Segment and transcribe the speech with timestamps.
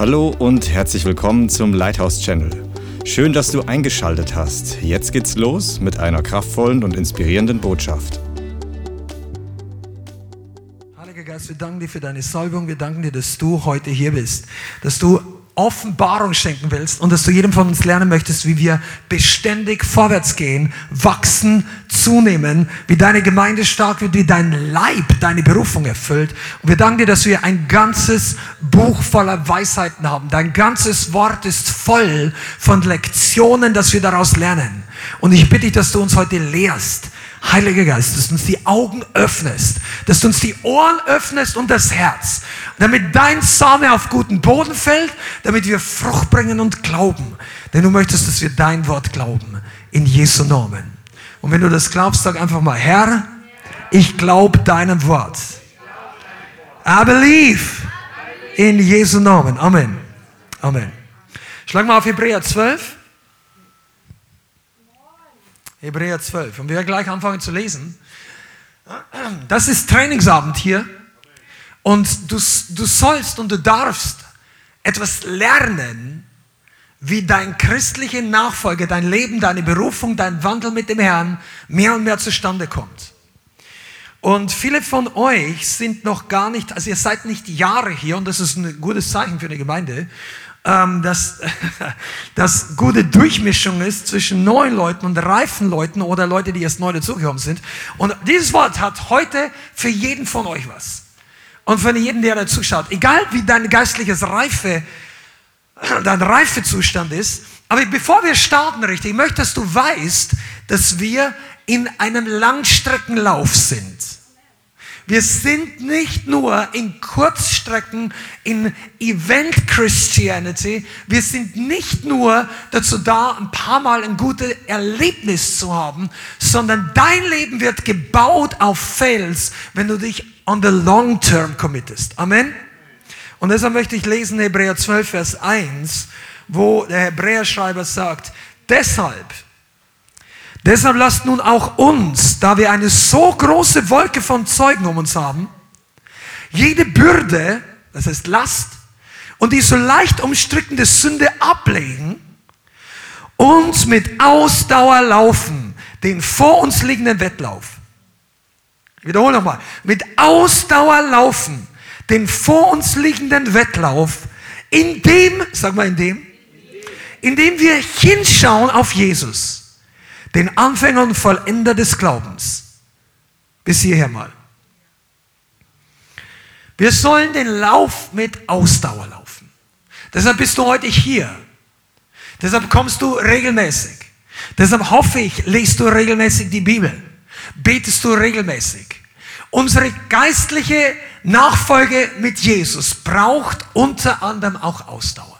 [0.00, 2.48] Hallo und herzlich willkommen zum Lighthouse Channel.
[3.04, 4.80] Schön, dass du eingeschaltet hast.
[4.80, 8.18] Jetzt geht's los mit einer kraftvollen und inspirierenden Botschaft.
[10.96, 12.66] Heiliger Geist, wir danken dir für deine Salbung.
[12.66, 14.46] Wir danken dir, dass du heute hier bist.
[14.82, 15.20] Dass du
[15.60, 20.36] Offenbarung schenken willst und dass du jedem von uns lernen möchtest, wie wir beständig vorwärts
[20.36, 26.34] gehen, wachsen, zunehmen, wie deine Gemeinde stark wird, wie dein Leib deine Berufung erfüllt.
[26.62, 30.28] Und wir danken dir, dass wir ein ganzes Buch voller Weisheiten haben.
[30.28, 34.82] Dein ganzes Wort ist voll von Lektionen, dass wir daraus lernen.
[35.20, 37.10] Und ich bitte dich, dass du uns heute lehrst,
[37.42, 41.70] Heiliger Geist, dass du uns die Augen öffnest, dass du uns die Ohren öffnest und
[41.70, 42.42] das Herz,
[42.78, 47.36] damit dein Same auf guten Boden fällt, damit wir Frucht bringen und glauben.
[47.72, 50.92] Denn du möchtest, dass wir dein Wort glauben, in Jesu Namen.
[51.40, 53.26] Und wenn du das glaubst, sag einfach mal, Herr,
[53.90, 55.38] ich glaube deinem Wort.
[56.86, 57.82] I believe
[58.56, 59.58] in Jesu Namen.
[59.58, 59.98] Amen.
[60.60, 60.92] Amen.
[61.66, 62.96] Schlag mal auf Hebräer 12.
[65.80, 66.58] Hebräer 12.
[66.58, 67.98] Und wir werden gleich anfangen zu lesen.
[69.48, 70.86] Das ist Trainingsabend hier.
[71.82, 74.18] Und du, du sollst und du darfst
[74.82, 76.26] etwas lernen,
[77.00, 82.04] wie dein christliche Nachfolge, dein Leben, deine Berufung, dein Wandel mit dem Herrn mehr und
[82.04, 83.14] mehr zustande kommt.
[84.20, 88.26] Und viele von euch sind noch gar nicht, also ihr seid nicht Jahre hier und
[88.26, 90.08] das ist ein gutes Zeichen für eine Gemeinde,
[90.64, 91.40] ähm, dass
[92.34, 96.92] das gute Durchmischung ist zwischen neuen Leuten und reifen Leuten oder Leute, die erst neu
[96.92, 97.60] dazugekommen sind.
[97.98, 101.04] Und dieses Wort hat heute für jeden von euch was.
[101.64, 102.90] Und für jeden, der dazu schaut.
[102.90, 104.82] Egal wie dein geistliches Reife,
[106.04, 107.44] dein Reifezustand ist.
[107.68, 110.32] Aber bevor wir starten, richtig, ich möchte, dass du weißt,
[110.66, 111.32] dass wir
[111.66, 113.99] in einem Langstreckenlauf sind.
[115.10, 120.86] Wir sind nicht nur in Kurzstrecken, in Event Christianity.
[121.08, 126.92] Wir sind nicht nur dazu da, ein paar Mal ein gutes Erlebnis zu haben, sondern
[126.94, 132.16] dein Leben wird gebaut auf Fels, wenn du dich on the long term committest.
[132.16, 132.54] Amen.
[133.40, 136.06] Und deshalb möchte ich lesen Hebräer 12, Vers 1,
[136.46, 138.30] wo der Hebräerschreiber sagt,
[138.68, 139.26] deshalb,
[140.64, 145.16] Deshalb lasst nun auch uns, da wir eine so große Wolke von Zeugen um uns
[145.16, 145.48] haben,
[146.50, 147.62] jede Bürde,
[147.92, 148.68] das heißt Last,
[149.38, 152.20] und die so leicht umstrickende Sünde ablegen
[153.36, 157.78] und mit Ausdauer laufen, den vor uns liegenden Wettlauf.
[159.00, 159.60] Ich wiederhole nochmal.
[159.82, 161.66] Mit Ausdauer laufen,
[162.10, 164.18] den vor uns liegenden Wettlauf,
[164.68, 166.26] in dem, sag mal in dem,
[167.22, 169.69] in dem wir hinschauen auf Jesus
[170.34, 172.80] den Anfänger und Vollender des Glaubens.
[173.64, 174.32] Bis hierher mal.
[176.78, 179.50] Wir sollen den Lauf mit Ausdauer laufen.
[180.14, 181.30] Deshalb bist du heute hier.
[182.40, 183.98] Deshalb kommst du regelmäßig.
[184.56, 187.02] Deshalb hoffe ich, liest du regelmäßig die Bibel.
[187.54, 188.86] Betest du regelmäßig.
[189.50, 195.38] Unsere geistliche Nachfolge mit Jesus braucht unter anderem auch Ausdauer.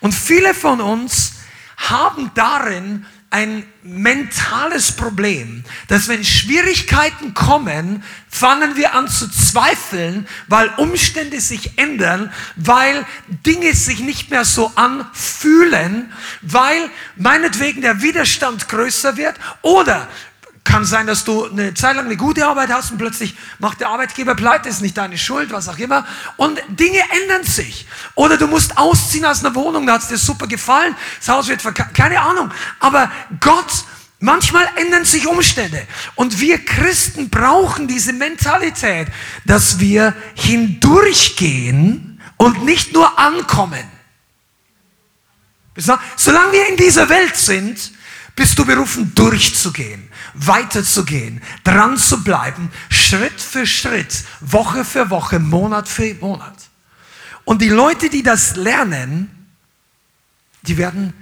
[0.00, 1.34] Und viele von uns
[1.76, 10.68] haben darin ein mentales Problem, dass wenn Schwierigkeiten kommen, fangen wir an zu zweifeln, weil
[10.76, 13.06] Umstände sich ändern, weil
[13.46, 20.08] Dinge sich nicht mehr so anfühlen, weil meinetwegen der Widerstand größer wird oder
[20.70, 23.88] kann sein, dass du eine Zeit lang eine gute Arbeit hast und plötzlich macht der
[23.88, 26.06] Arbeitgeber pleite, ist nicht deine Schuld, was auch immer.
[26.36, 27.86] Und Dinge ändern sich.
[28.14, 31.48] Oder du musst ausziehen aus einer Wohnung, da hat es dir super gefallen, das Haus
[31.48, 32.52] wird verkauft, keine Ahnung.
[32.78, 33.10] Aber
[33.40, 33.84] Gott,
[34.20, 35.84] manchmal ändern sich Umstände.
[36.14, 39.08] Und wir Christen brauchen diese Mentalität,
[39.44, 43.82] dass wir hindurchgehen und nicht nur ankommen.
[46.14, 47.90] Solange wir in dieser Welt sind,
[48.36, 50.09] bist du berufen, durchzugehen
[50.46, 56.56] weiterzugehen, dran zu bleiben, Schritt für Schritt, Woche für Woche, Monat für Monat.
[57.44, 59.28] Und die Leute, die das lernen,
[60.62, 61.12] die werden,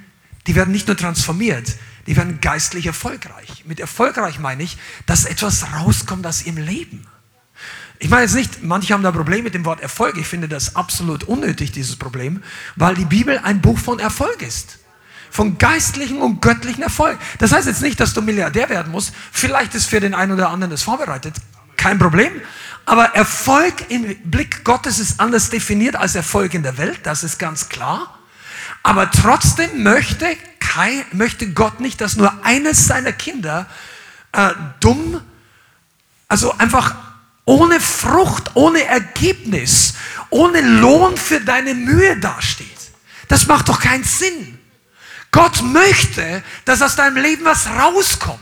[0.47, 1.77] die werden nicht nur transformiert,
[2.07, 3.65] die werden geistlich erfolgreich.
[3.67, 7.07] Mit erfolgreich meine ich, dass etwas rauskommt aus ihrem Leben.
[8.01, 10.17] Ich meine jetzt nicht, manche haben da Probleme mit dem Wort Erfolg.
[10.17, 12.43] Ich finde das absolut unnötig, dieses Problem,
[12.77, 14.79] weil die Bibel ein Buch von Erfolg ist
[15.31, 17.19] von geistlichen und göttlichen Erfolg.
[17.39, 19.13] Das heißt jetzt nicht, dass du Milliardär werden musst.
[19.33, 21.35] Vielleicht ist für den einen oder anderen das vorbereitet.
[21.77, 22.33] Kein Problem.
[22.87, 27.01] Aber Erfolg im Blick Gottes ist anders definiert als Erfolg in der Welt.
[27.03, 28.19] Das ist ganz klar.
[28.83, 30.27] Aber trotzdem möchte,
[30.59, 33.67] kein, möchte Gott nicht, dass nur eines seiner Kinder
[34.33, 34.51] äh,
[34.81, 35.21] dumm,
[36.29, 36.95] also einfach
[37.45, 39.95] ohne Frucht, ohne Ergebnis,
[40.31, 42.67] ohne Lohn für deine Mühe dasteht.
[43.29, 44.58] Das macht doch keinen Sinn.
[45.31, 48.41] Gott möchte, dass aus deinem Leben was rauskommt.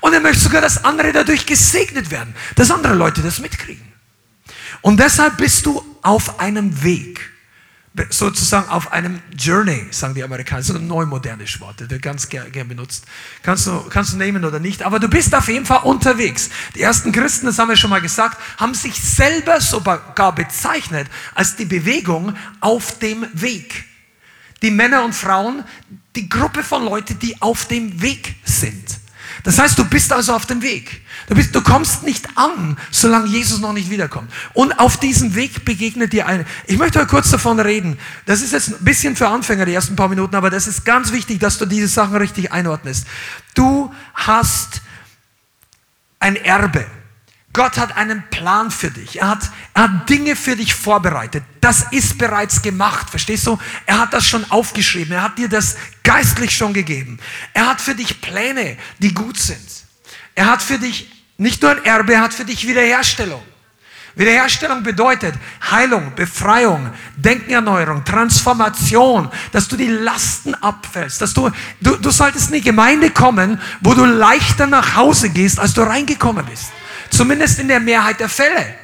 [0.00, 3.92] Und er möchte sogar, dass andere dadurch gesegnet werden, dass andere Leute das mitkriegen.
[4.80, 7.30] Und deshalb bist du auf einem Weg
[8.10, 10.60] sozusagen auf einem Journey, sagen die Amerikaner.
[10.60, 13.04] Das ist ein neu modernes Wort, das wird ganz gern, gern benutzt.
[13.42, 16.50] Kannst du, kannst du nehmen oder nicht, aber du bist auf jeden Fall unterwegs.
[16.74, 21.54] Die ersten Christen, das haben wir schon mal gesagt, haben sich selber sogar bezeichnet als
[21.54, 23.84] die Bewegung auf dem Weg.
[24.62, 25.64] Die Männer und Frauen,
[26.16, 29.04] die Gruppe von Leuten, die auf dem Weg sind.
[29.42, 31.02] Das heißt, du bist also auf dem Weg.
[31.28, 34.32] Du, bist, du kommst nicht an, solange Jesus noch nicht wiederkommt.
[34.54, 36.46] Und auf diesem Weg begegnet dir eine.
[36.66, 37.98] Ich möchte mal kurz davon reden.
[38.24, 41.12] Das ist jetzt ein bisschen für Anfänger, die ersten paar Minuten, aber das ist ganz
[41.12, 43.06] wichtig, dass du diese Sachen richtig einordnest.
[43.54, 44.80] Du hast
[46.20, 46.86] ein Erbe.
[47.54, 49.20] Gott hat einen Plan für dich.
[49.20, 51.44] Er hat, er hat Dinge für dich vorbereitet.
[51.60, 53.08] Das ist bereits gemacht.
[53.08, 53.58] Verstehst du?
[53.86, 55.14] Er hat das schon aufgeschrieben.
[55.14, 57.18] Er hat dir das geistlich schon gegeben.
[57.54, 59.66] Er hat für dich Pläne, die gut sind.
[60.34, 63.42] Er hat für dich nicht nur ein Erbe, er hat für dich Wiederherstellung.
[64.16, 65.34] Wiederherstellung bedeutet
[65.70, 72.54] Heilung, Befreiung, Denkenerneuerung, Transformation, dass du die Lasten abfällst, dass du, du, du solltest in
[72.54, 76.72] die Gemeinde kommen, wo du leichter nach Hause gehst, als du reingekommen bist.
[77.14, 78.74] Zumindest in der Mehrheit der Fälle.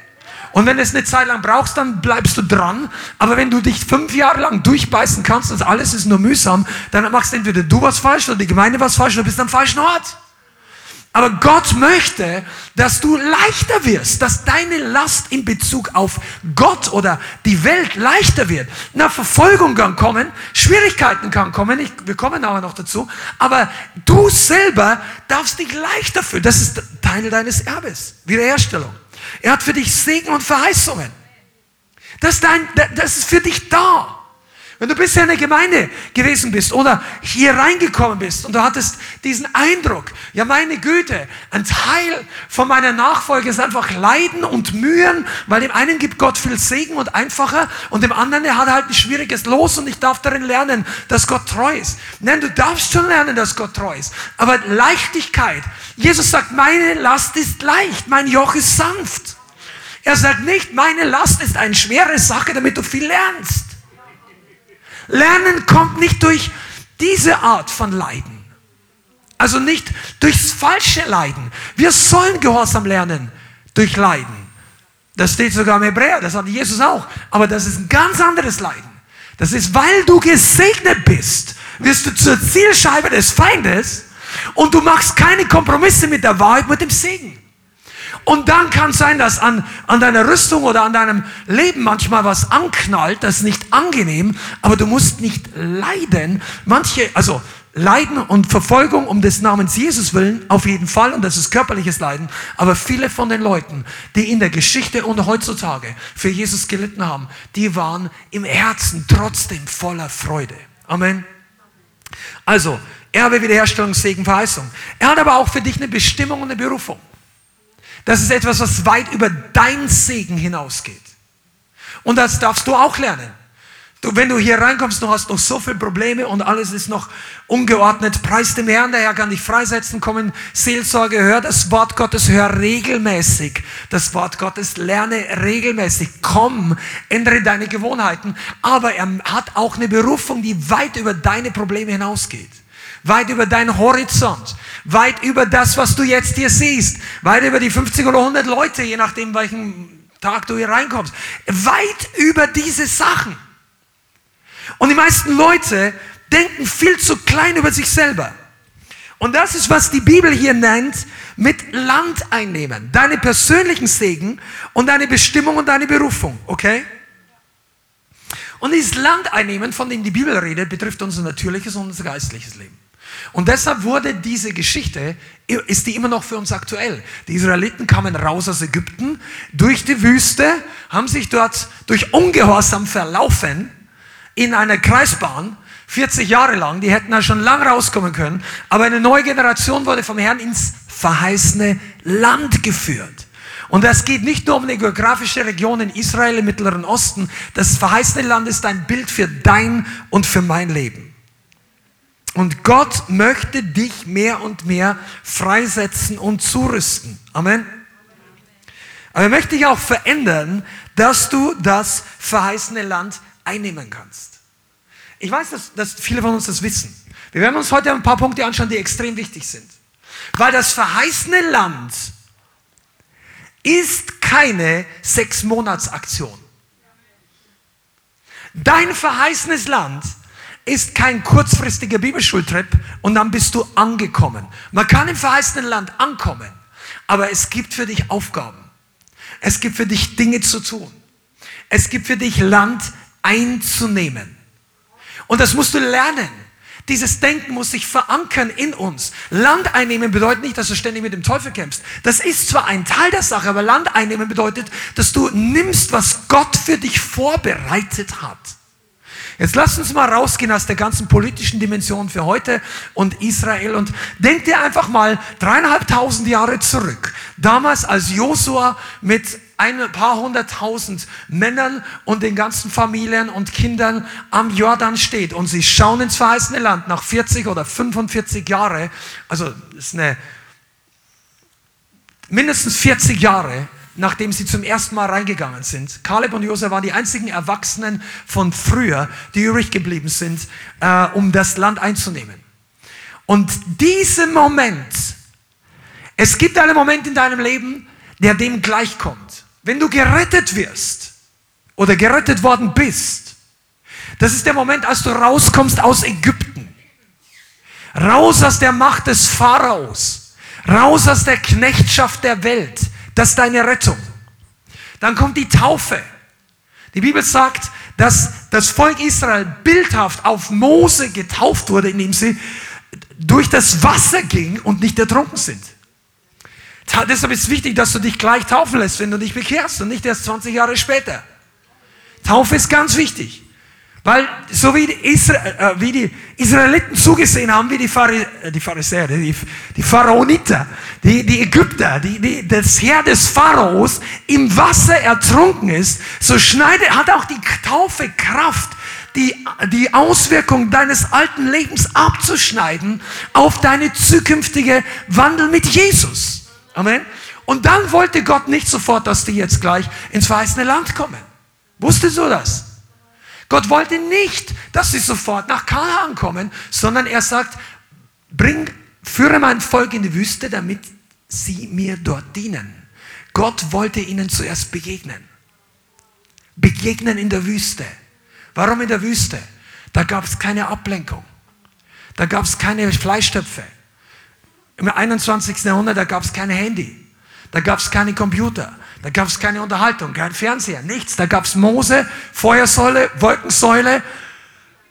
[0.53, 2.89] Und wenn du es eine Zeit lang brauchst, dann bleibst du dran.
[3.19, 7.11] Aber wenn du dich fünf Jahre lang durchbeißen kannst und alles ist nur mühsam, dann
[7.11, 10.17] machst entweder du was falsch oder die Gemeinde was falsch oder bist am falschen Ort.
[11.13, 16.21] Aber Gott möchte, dass du leichter wirst, dass deine Last in Bezug auf
[16.55, 18.69] Gott oder die Welt leichter wird.
[18.93, 23.09] Na, Verfolgung kann kommen, Schwierigkeiten kann kommen, ich, wir kommen aber noch dazu,
[23.39, 23.69] aber
[24.05, 26.43] du selber darfst dich leichter fühlen.
[26.43, 28.93] Das ist Teil deines Erbes, Wiederherstellung.
[29.41, 31.11] Er hat für dich Segen und Verheißungen.
[32.21, 34.20] Das ist, dein, das ist für dich da.
[34.81, 38.97] Wenn du bisher in der Gemeinde gewesen bist oder hier reingekommen bist und du hattest
[39.23, 45.27] diesen Eindruck, ja meine Güte, ein Teil von meiner Nachfolge ist einfach Leiden und Mühen,
[45.45, 48.87] weil dem einen gibt Gott viel Segen und einfacher und dem anderen, der hat halt
[48.87, 51.99] ein schwieriges Los und ich darf darin lernen, dass Gott treu ist.
[52.19, 54.11] Nein, du darfst schon lernen, dass Gott treu ist.
[54.37, 55.61] Aber Leichtigkeit,
[55.95, 59.35] Jesus sagt, meine Last ist leicht, mein Joch ist sanft.
[60.01, 63.70] Er sagt nicht, meine Last ist eine schwere Sache, damit du viel lernst.
[65.07, 66.51] Lernen kommt nicht durch
[66.99, 68.45] diese Art von Leiden.
[69.37, 69.87] Also nicht
[70.19, 71.51] durchs falsche Leiden.
[71.75, 73.31] Wir sollen Gehorsam lernen
[73.73, 74.41] durch Leiden.
[75.15, 77.07] Das steht sogar im Hebräer, das hat Jesus auch.
[77.31, 78.89] Aber das ist ein ganz anderes Leiden.
[79.37, 84.05] Das ist, weil du gesegnet bist, wirst du zur Zielscheibe des Feindes
[84.53, 87.40] und du machst keine Kompromisse mit der Wahrheit, mit dem Segen.
[88.23, 92.23] Und dann kann es sein, dass an, an deiner Rüstung oder an deinem Leben manchmal
[92.23, 96.41] was anknallt, das ist nicht angenehm, aber du musst nicht leiden.
[96.65, 97.41] Manche, also
[97.73, 101.99] Leiden und Verfolgung um des Namens Jesus willen, auf jeden Fall, und das ist körperliches
[101.99, 102.27] Leiden,
[102.57, 103.85] aber viele von den Leuten,
[104.15, 109.65] die in der Geschichte und heutzutage für Jesus gelitten haben, die waren im Herzen trotzdem
[109.65, 110.55] voller Freude.
[110.87, 111.25] Amen.
[112.45, 112.77] Also,
[113.13, 114.69] Erbe, Wiederherstellung, Segen, Verheißung.
[114.99, 116.99] Er hat aber auch für dich eine Bestimmung und eine Berufung.
[118.05, 121.01] Das ist etwas, was weit über dein Segen hinausgeht.
[122.03, 123.31] Und das darfst du auch lernen.
[124.01, 127.07] Du, wenn du hier reinkommst, du hast noch so viele Probleme und alles ist noch
[127.45, 132.27] ungeordnet, preis dem Herrn, der Herr kann dich freisetzen, kommen Seelsorge, hör das Wort Gottes,
[132.27, 133.61] hör regelmäßig
[133.91, 136.75] das Wort Gottes, lerne regelmäßig, komm,
[137.09, 142.60] ändere deine Gewohnheiten, aber er hat auch eine Berufung, die weit über deine Probleme hinausgeht
[143.03, 147.69] weit über deinen Horizont, weit über das, was du jetzt hier siehst, weit über die
[147.69, 151.13] 50 oder 100 Leute, je nachdem, welchen Tag du hier reinkommst,
[151.47, 153.35] weit über diese Sachen.
[154.77, 155.93] Und die meisten Leute
[156.31, 158.33] denken viel zu klein über sich selber.
[159.17, 160.95] Und das ist, was die Bibel hier nennt,
[161.35, 162.91] mit Land einnehmen.
[162.91, 164.39] Deine persönlichen Segen
[164.73, 166.83] und deine Bestimmung und deine Berufung, okay?
[168.59, 172.55] Und dieses Land einnehmen, von dem die Bibel redet, betrifft unser natürliches und unser geistliches
[172.55, 172.80] Leben.
[173.31, 175.15] Und deshalb wurde diese Geschichte,
[175.47, 177.03] ist die immer noch für uns aktuell.
[177.27, 179.19] Die Israeliten kamen raus aus Ägypten
[179.53, 180.53] durch die Wüste,
[180.89, 183.69] haben sich dort durch Ungehorsam verlaufen
[184.35, 189.01] in einer Kreisbahn, 40 Jahre lang, die hätten da schon lang rauskommen können, aber eine
[189.01, 193.27] neue Generation wurde vom Herrn ins verheißene Land geführt.
[193.67, 197.29] Und das geht nicht nur um eine geografische Region in Israel im Mittleren Osten.
[197.53, 201.10] Das verheißene Land ist ein Bild für dein und für mein Leben.
[202.33, 207.19] Und Gott möchte dich mehr und mehr freisetzen und zurüsten.
[207.33, 207.65] Amen.
[209.13, 214.39] Aber er möchte dich auch verändern, dass du das verheißene Land einnehmen kannst.
[215.19, 216.95] Ich weiß, dass, dass viele von uns das wissen.
[217.31, 219.69] Wir werden uns heute ein paar Punkte anschauen, die extrem wichtig sind.
[220.37, 221.93] Weil das verheißene Land
[223.63, 226.37] ist keine Sechs-Monats-Aktion.
[228.53, 230.03] Dein verheißenes Land
[230.65, 232.67] ist kein kurzfristiger Bibelschultrip
[233.01, 234.45] und dann bist du angekommen.
[234.71, 236.49] Man kann im verheißenen Land ankommen,
[237.07, 238.57] aber es gibt für dich Aufgaben.
[239.39, 240.91] Es gibt für dich Dinge zu tun.
[241.69, 242.83] Es gibt für dich Land
[243.23, 244.37] einzunehmen.
[245.27, 246.29] Und das musst du lernen.
[246.89, 249.13] Dieses Denken muss sich verankern in uns.
[249.29, 251.81] Land einnehmen bedeutet nicht, dass du ständig mit dem Teufel kämpfst.
[252.03, 256.27] Das ist zwar ein Teil der Sache, aber Land einnehmen bedeutet, dass du nimmst, was
[256.27, 258.39] Gott für dich vorbereitet hat.
[259.39, 262.61] Jetzt lass uns mal rausgehen aus der ganzen politischen Dimension für heute
[262.93, 267.13] und Israel und denk dir einfach mal dreieinhalbtausend Jahre zurück.
[267.37, 274.55] Damals, als Josua mit ein paar hunderttausend Männern und den ganzen Familien und Kindern am
[274.55, 278.89] Jordan steht und sie schauen ins verheißene Land nach 40 oder 45 Jahre,
[279.29, 280.17] also ist eine
[282.29, 286.03] mindestens 40 Jahre nachdem sie zum ersten Mal reingegangen sind.
[286.03, 290.47] Kaleb und Josef waren die einzigen Erwachsenen von früher, die übrig geblieben sind,
[290.79, 292.35] äh, um das Land einzunehmen.
[293.25, 294.93] Und diesen Moment,
[296.15, 297.87] es gibt einen Moment in deinem Leben,
[298.19, 299.45] der dem gleichkommt.
[299.63, 301.13] Wenn du gerettet wirst
[301.75, 303.35] oder gerettet worden bist,
[304.19, 306.73] das ist der Moment, als du rauskommst aus Ägypten.
[307.95, 310.35] Raus aus der Macht des Pharaos.
[310.67, 313.97] Raus aus der Knechtschaft der Welt das ist deine Rettung.
[314.99, 316.01] Dann kommt die Taufe.
[316.93, 322.37] Die Bibel sagt, dass das Volk Israel bildhaft auf Mose getauft wurde, indem sie
[323.17, 325.63] durch das Wasser ging und nicht ertrunken sind.
[327.07, 329.87] Deshalb ist es wichtig, dass du dich gleich taufen lässt, wenn du dich bekehrst und
[329.87, 331.23] nicht erst 20 Jahre später.
[332.23, 333.43] Taufe ist ganz wichtig.
[334.03, 338.51] Weil so wie die, Israel, äh, wie die Israeliten zugesehen haben, wie die, Phari äh,
[338.51, 339.35] die Pharisäer, die,
[339.75, 340.65] die Pharaoniter,
[341.03, 346.89] die, die Ägypter, die, die, das Heer des Pharaos im Wasser ertrunken ist, so schneidet,
[346.89, 348.71] hat auch die Taufe Kraft,
[349.15, 349.35] die,
[349.71, 353.01] die Auswirkung deines alten Lebens abzuschneiden
[353.33, 356.47] auf deine zukünftige Wandel mit Jesus.
[356.73, 357.01] Amen.
[357.45, 361.17] Und dann wollte Gott nicht sofort, dass die jetzt gleich ins verheißene Land kommen.
[361.77, 362.70] Wusstest du das?
[363.51, 367.59] Gott wollte nicht, dass sie sofort nach Kanaan kommen, sondern er sagt,
[368.31, 368.71] bring,
[369.03, 370.79] führe mein Volk in die Wüste, damit
[371.27, 372.73] sie mir dort dienen.
[373.33, 375.21] Gott wollte ihnen zuerst begegnen.
[376.55, 377.85] Begegnen in der Wüste.
[378.55, 379.37] Warum in der Wüste?
[379.91, 381.25] Da gab es keine Ablenkung.
[382.15, 383.63] Da gab es keine Fleischtöpfe.
[384.77, 385.61] Im 21.
[385.65, 387.05] Jahrhundert, da gab es kein Handy.
[387.51, 388.73] Da gab es keine Computer.
[389.01, 391.15] Da gab es keine Unterhaltung, kein Fernseher, nichts.
[391.15, 394.03] Da gab es Mose, Feuersäule, Wolkensäule,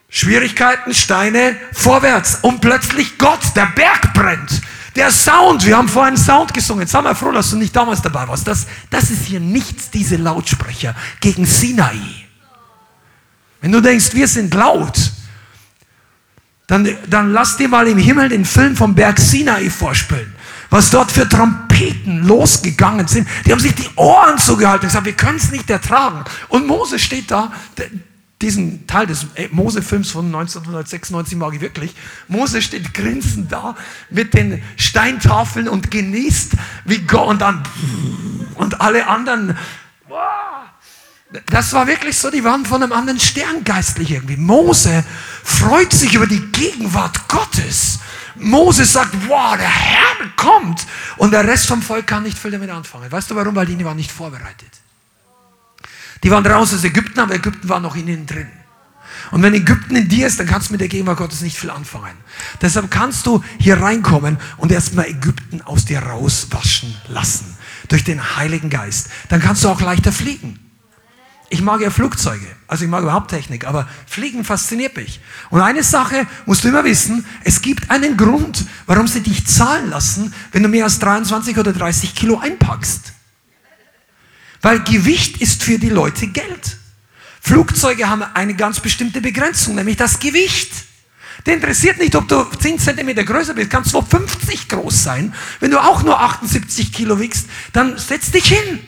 [0.09, 2.39] Schwierigkeiten, Steine, vorwärts.
[2.43, 4.63] Und plötzlich Gott, der Berg brennt.
[4.97, 6.89] Der Sound, wir haben vorhin Sound gesungen.
[6.89, 8.49] Sei mal froh, dass du nicht damals dabei warst.
[8.49, 12.01] Das, das ist hier nichts, diese Lautsprecher gegen Sinai.
[13.61, 14.99] Wenn du denkst, wir sind laut,
[16.67, 20.35] dann, dann lass dir mal im Himmel den Film vom Berg Sinai vorspielen
[20.71, 23.29] was dort für Trompeten losgegangen sind.
[23.45, 26.25] Die haben sich die Ohren zugehalten und gesagt, wir können es nicht ertragen.
[26.49, 27.53] Und Mose steht da,
[28.41, 31.95] diesen Teil des äh, Mose-Films von 1996 mag ich wirklich.
[32.29, 33.77] Mose steht grinsend da
[34.09, 36.53] mit den Steintafeln und genießt
[36.87, 37.63] wie Gott und dann
[38.55, 39.59] und alle anderen.
[41.47, 44.37] Das war wirklich so, die waren von einem anderen Stern geistlich irgendwie.
[44.37, 45.05] Mose
[45.45, 48.01] freut sich über die Gegenwart Gottes.
[48.41, 50.87] Moses sagt, wow, der Herr kommt.
[51.17, 53.11] Und der Rest vom Volk kann nicht viel damit anfangen.
[53.11, 53.55] Weißt du warum?
[53.55, 54.71] Weil die waren nicht vorbereitet.
[56.23, 58.49] Die waren raus aus Ägypten, aber Ägypten war noch in ihnen drin.
[59.31, 61.71] Und wenn Ägypten in dir ist, dann kannst du mit der Gegenwart Gottes nicht viel
[61.71, 62.17] anfangen.
[62.61, 67.57] Deshalb kannst du hier reinkommen und erstmal Ägypten aus dir rauswaschen lassen.
[67.89, 69.09] Durch den Heiligen Geist.
[69.29, 70.70] Dann kannst du auch leichter fliegen.
[71.53, 75.21] Ich mag ja Flugzeuge, also ich mag überhaupt Technik, aber Fliegen fasziniert mich.
[75.51, 79.91] Und eine Sache musst du immer wissen, es gibt einen Grund, warum sie dich zahlen
[79.91, 83.13] lassen, wenn du mehr als 23 oder 30 Kilo einpackst.
[84.63, 86.77] Weil Gewicht ist für die Leute Geld.
[87.41, 90.71] Flugzeuge haben eine ganz bestimmte Begrenzung, nämlich das Gewicht.
[91.47, 95.35] Der interessiert nicht, ob du 10 cm größer bist, kannst du 50 groß sein.
[95.59, 98.79] Wenn du auch nur 78 Kilo wiegst, dann setz dich hin.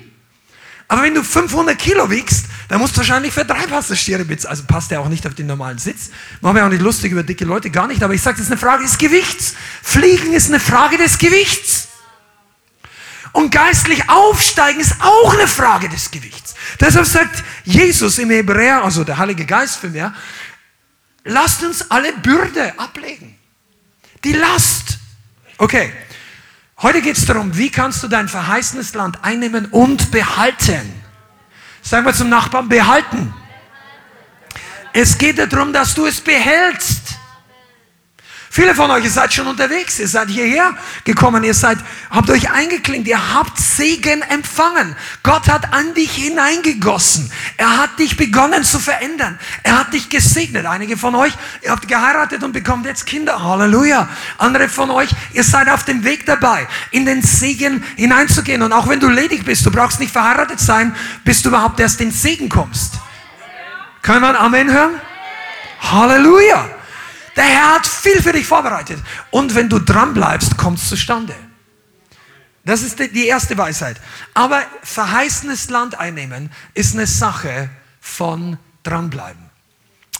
[0.92, 4.52] Aber wenn du 500 Kilo wiegst, dann musst du wahrscheinlich für drei Passagiere bezahlen.
[4.52, 6.08] Also passt der auch nicht auf den normalen Sitz.
[6.40, 8.02] Machen wir auch nicht lustig über dicke Leute, gar nicht.
[8.02, 9.54] Aber ich sage, das ist eine Frage des Gewichts.
[9.82, 11.88] Fliegen ist eine Frage des Gewichts.
[13.32, 16.54] Und geistlich aufsteigen ist auch eine Frage des Gewichts.
[16.80, 20.14] Deshalb sagt Jesus im Hebräer, also der Heilige Geist für mir,
[21.24, 23.36] lasst uns alle Bürde ablegen.
[24.24, 24.98] Die Last.
[25.58, 25.92] Okay,
[26.78, 31.01] heute geht es darum, wie kannst du dein verheißenes Land einnehmen und behalten.
[31.82, 33.34] Sagen wir zum Nachbarn, behalten.
[34.92, 37.01] Es geht darum, dass du es behältst.
[38.54, 41.78] Viele von euch, ihr seid schon unterwegs, ihr seid hierher gekommen, ihr seid,
[42.10, 44.94] habt euch eingeklinkt, ihr habt Segen empfangen.
[45.22, 47.32] Gott hat an dich hineingegossen.
[47.56, 49.38] Er hat dich begonnen zu verändern.
[49.62, 50.66] Er hat dich gesegnet.
[50.66, 51.32] Einige von euch,
[51.62, 53.42] ihr habt geheiratet und bekommt jetzt Kinder.
[53.42, 54.06] Halleluja.
[54.36, 58.60] Andere von euch, ihr seid auf dem Weg dabei, in den Segen hineinzugehen.
[58.60, 60.94] Und auch wenn du ledig bist, du brauchst nicht verheiratet sein,
[61.24, 62.96] bis du überhaupt erst in den Segen kommst.
[64.02, 65.00] Kann man Amen hören?
[65.80, 66.81] Halleluja.
[67.36, 69.00] Der Herr hat viel für dich vorbereitet.
[69.30, 71.34] Und wenn du dran bleibst, kommt es zustande.
[72.64, 74.00] Das ist die erste Weisheit.
[74.34, 77.70] Aber verheißenes Land einnehmen ist eine Sache
[78.00, 79.50] von dranbleiben.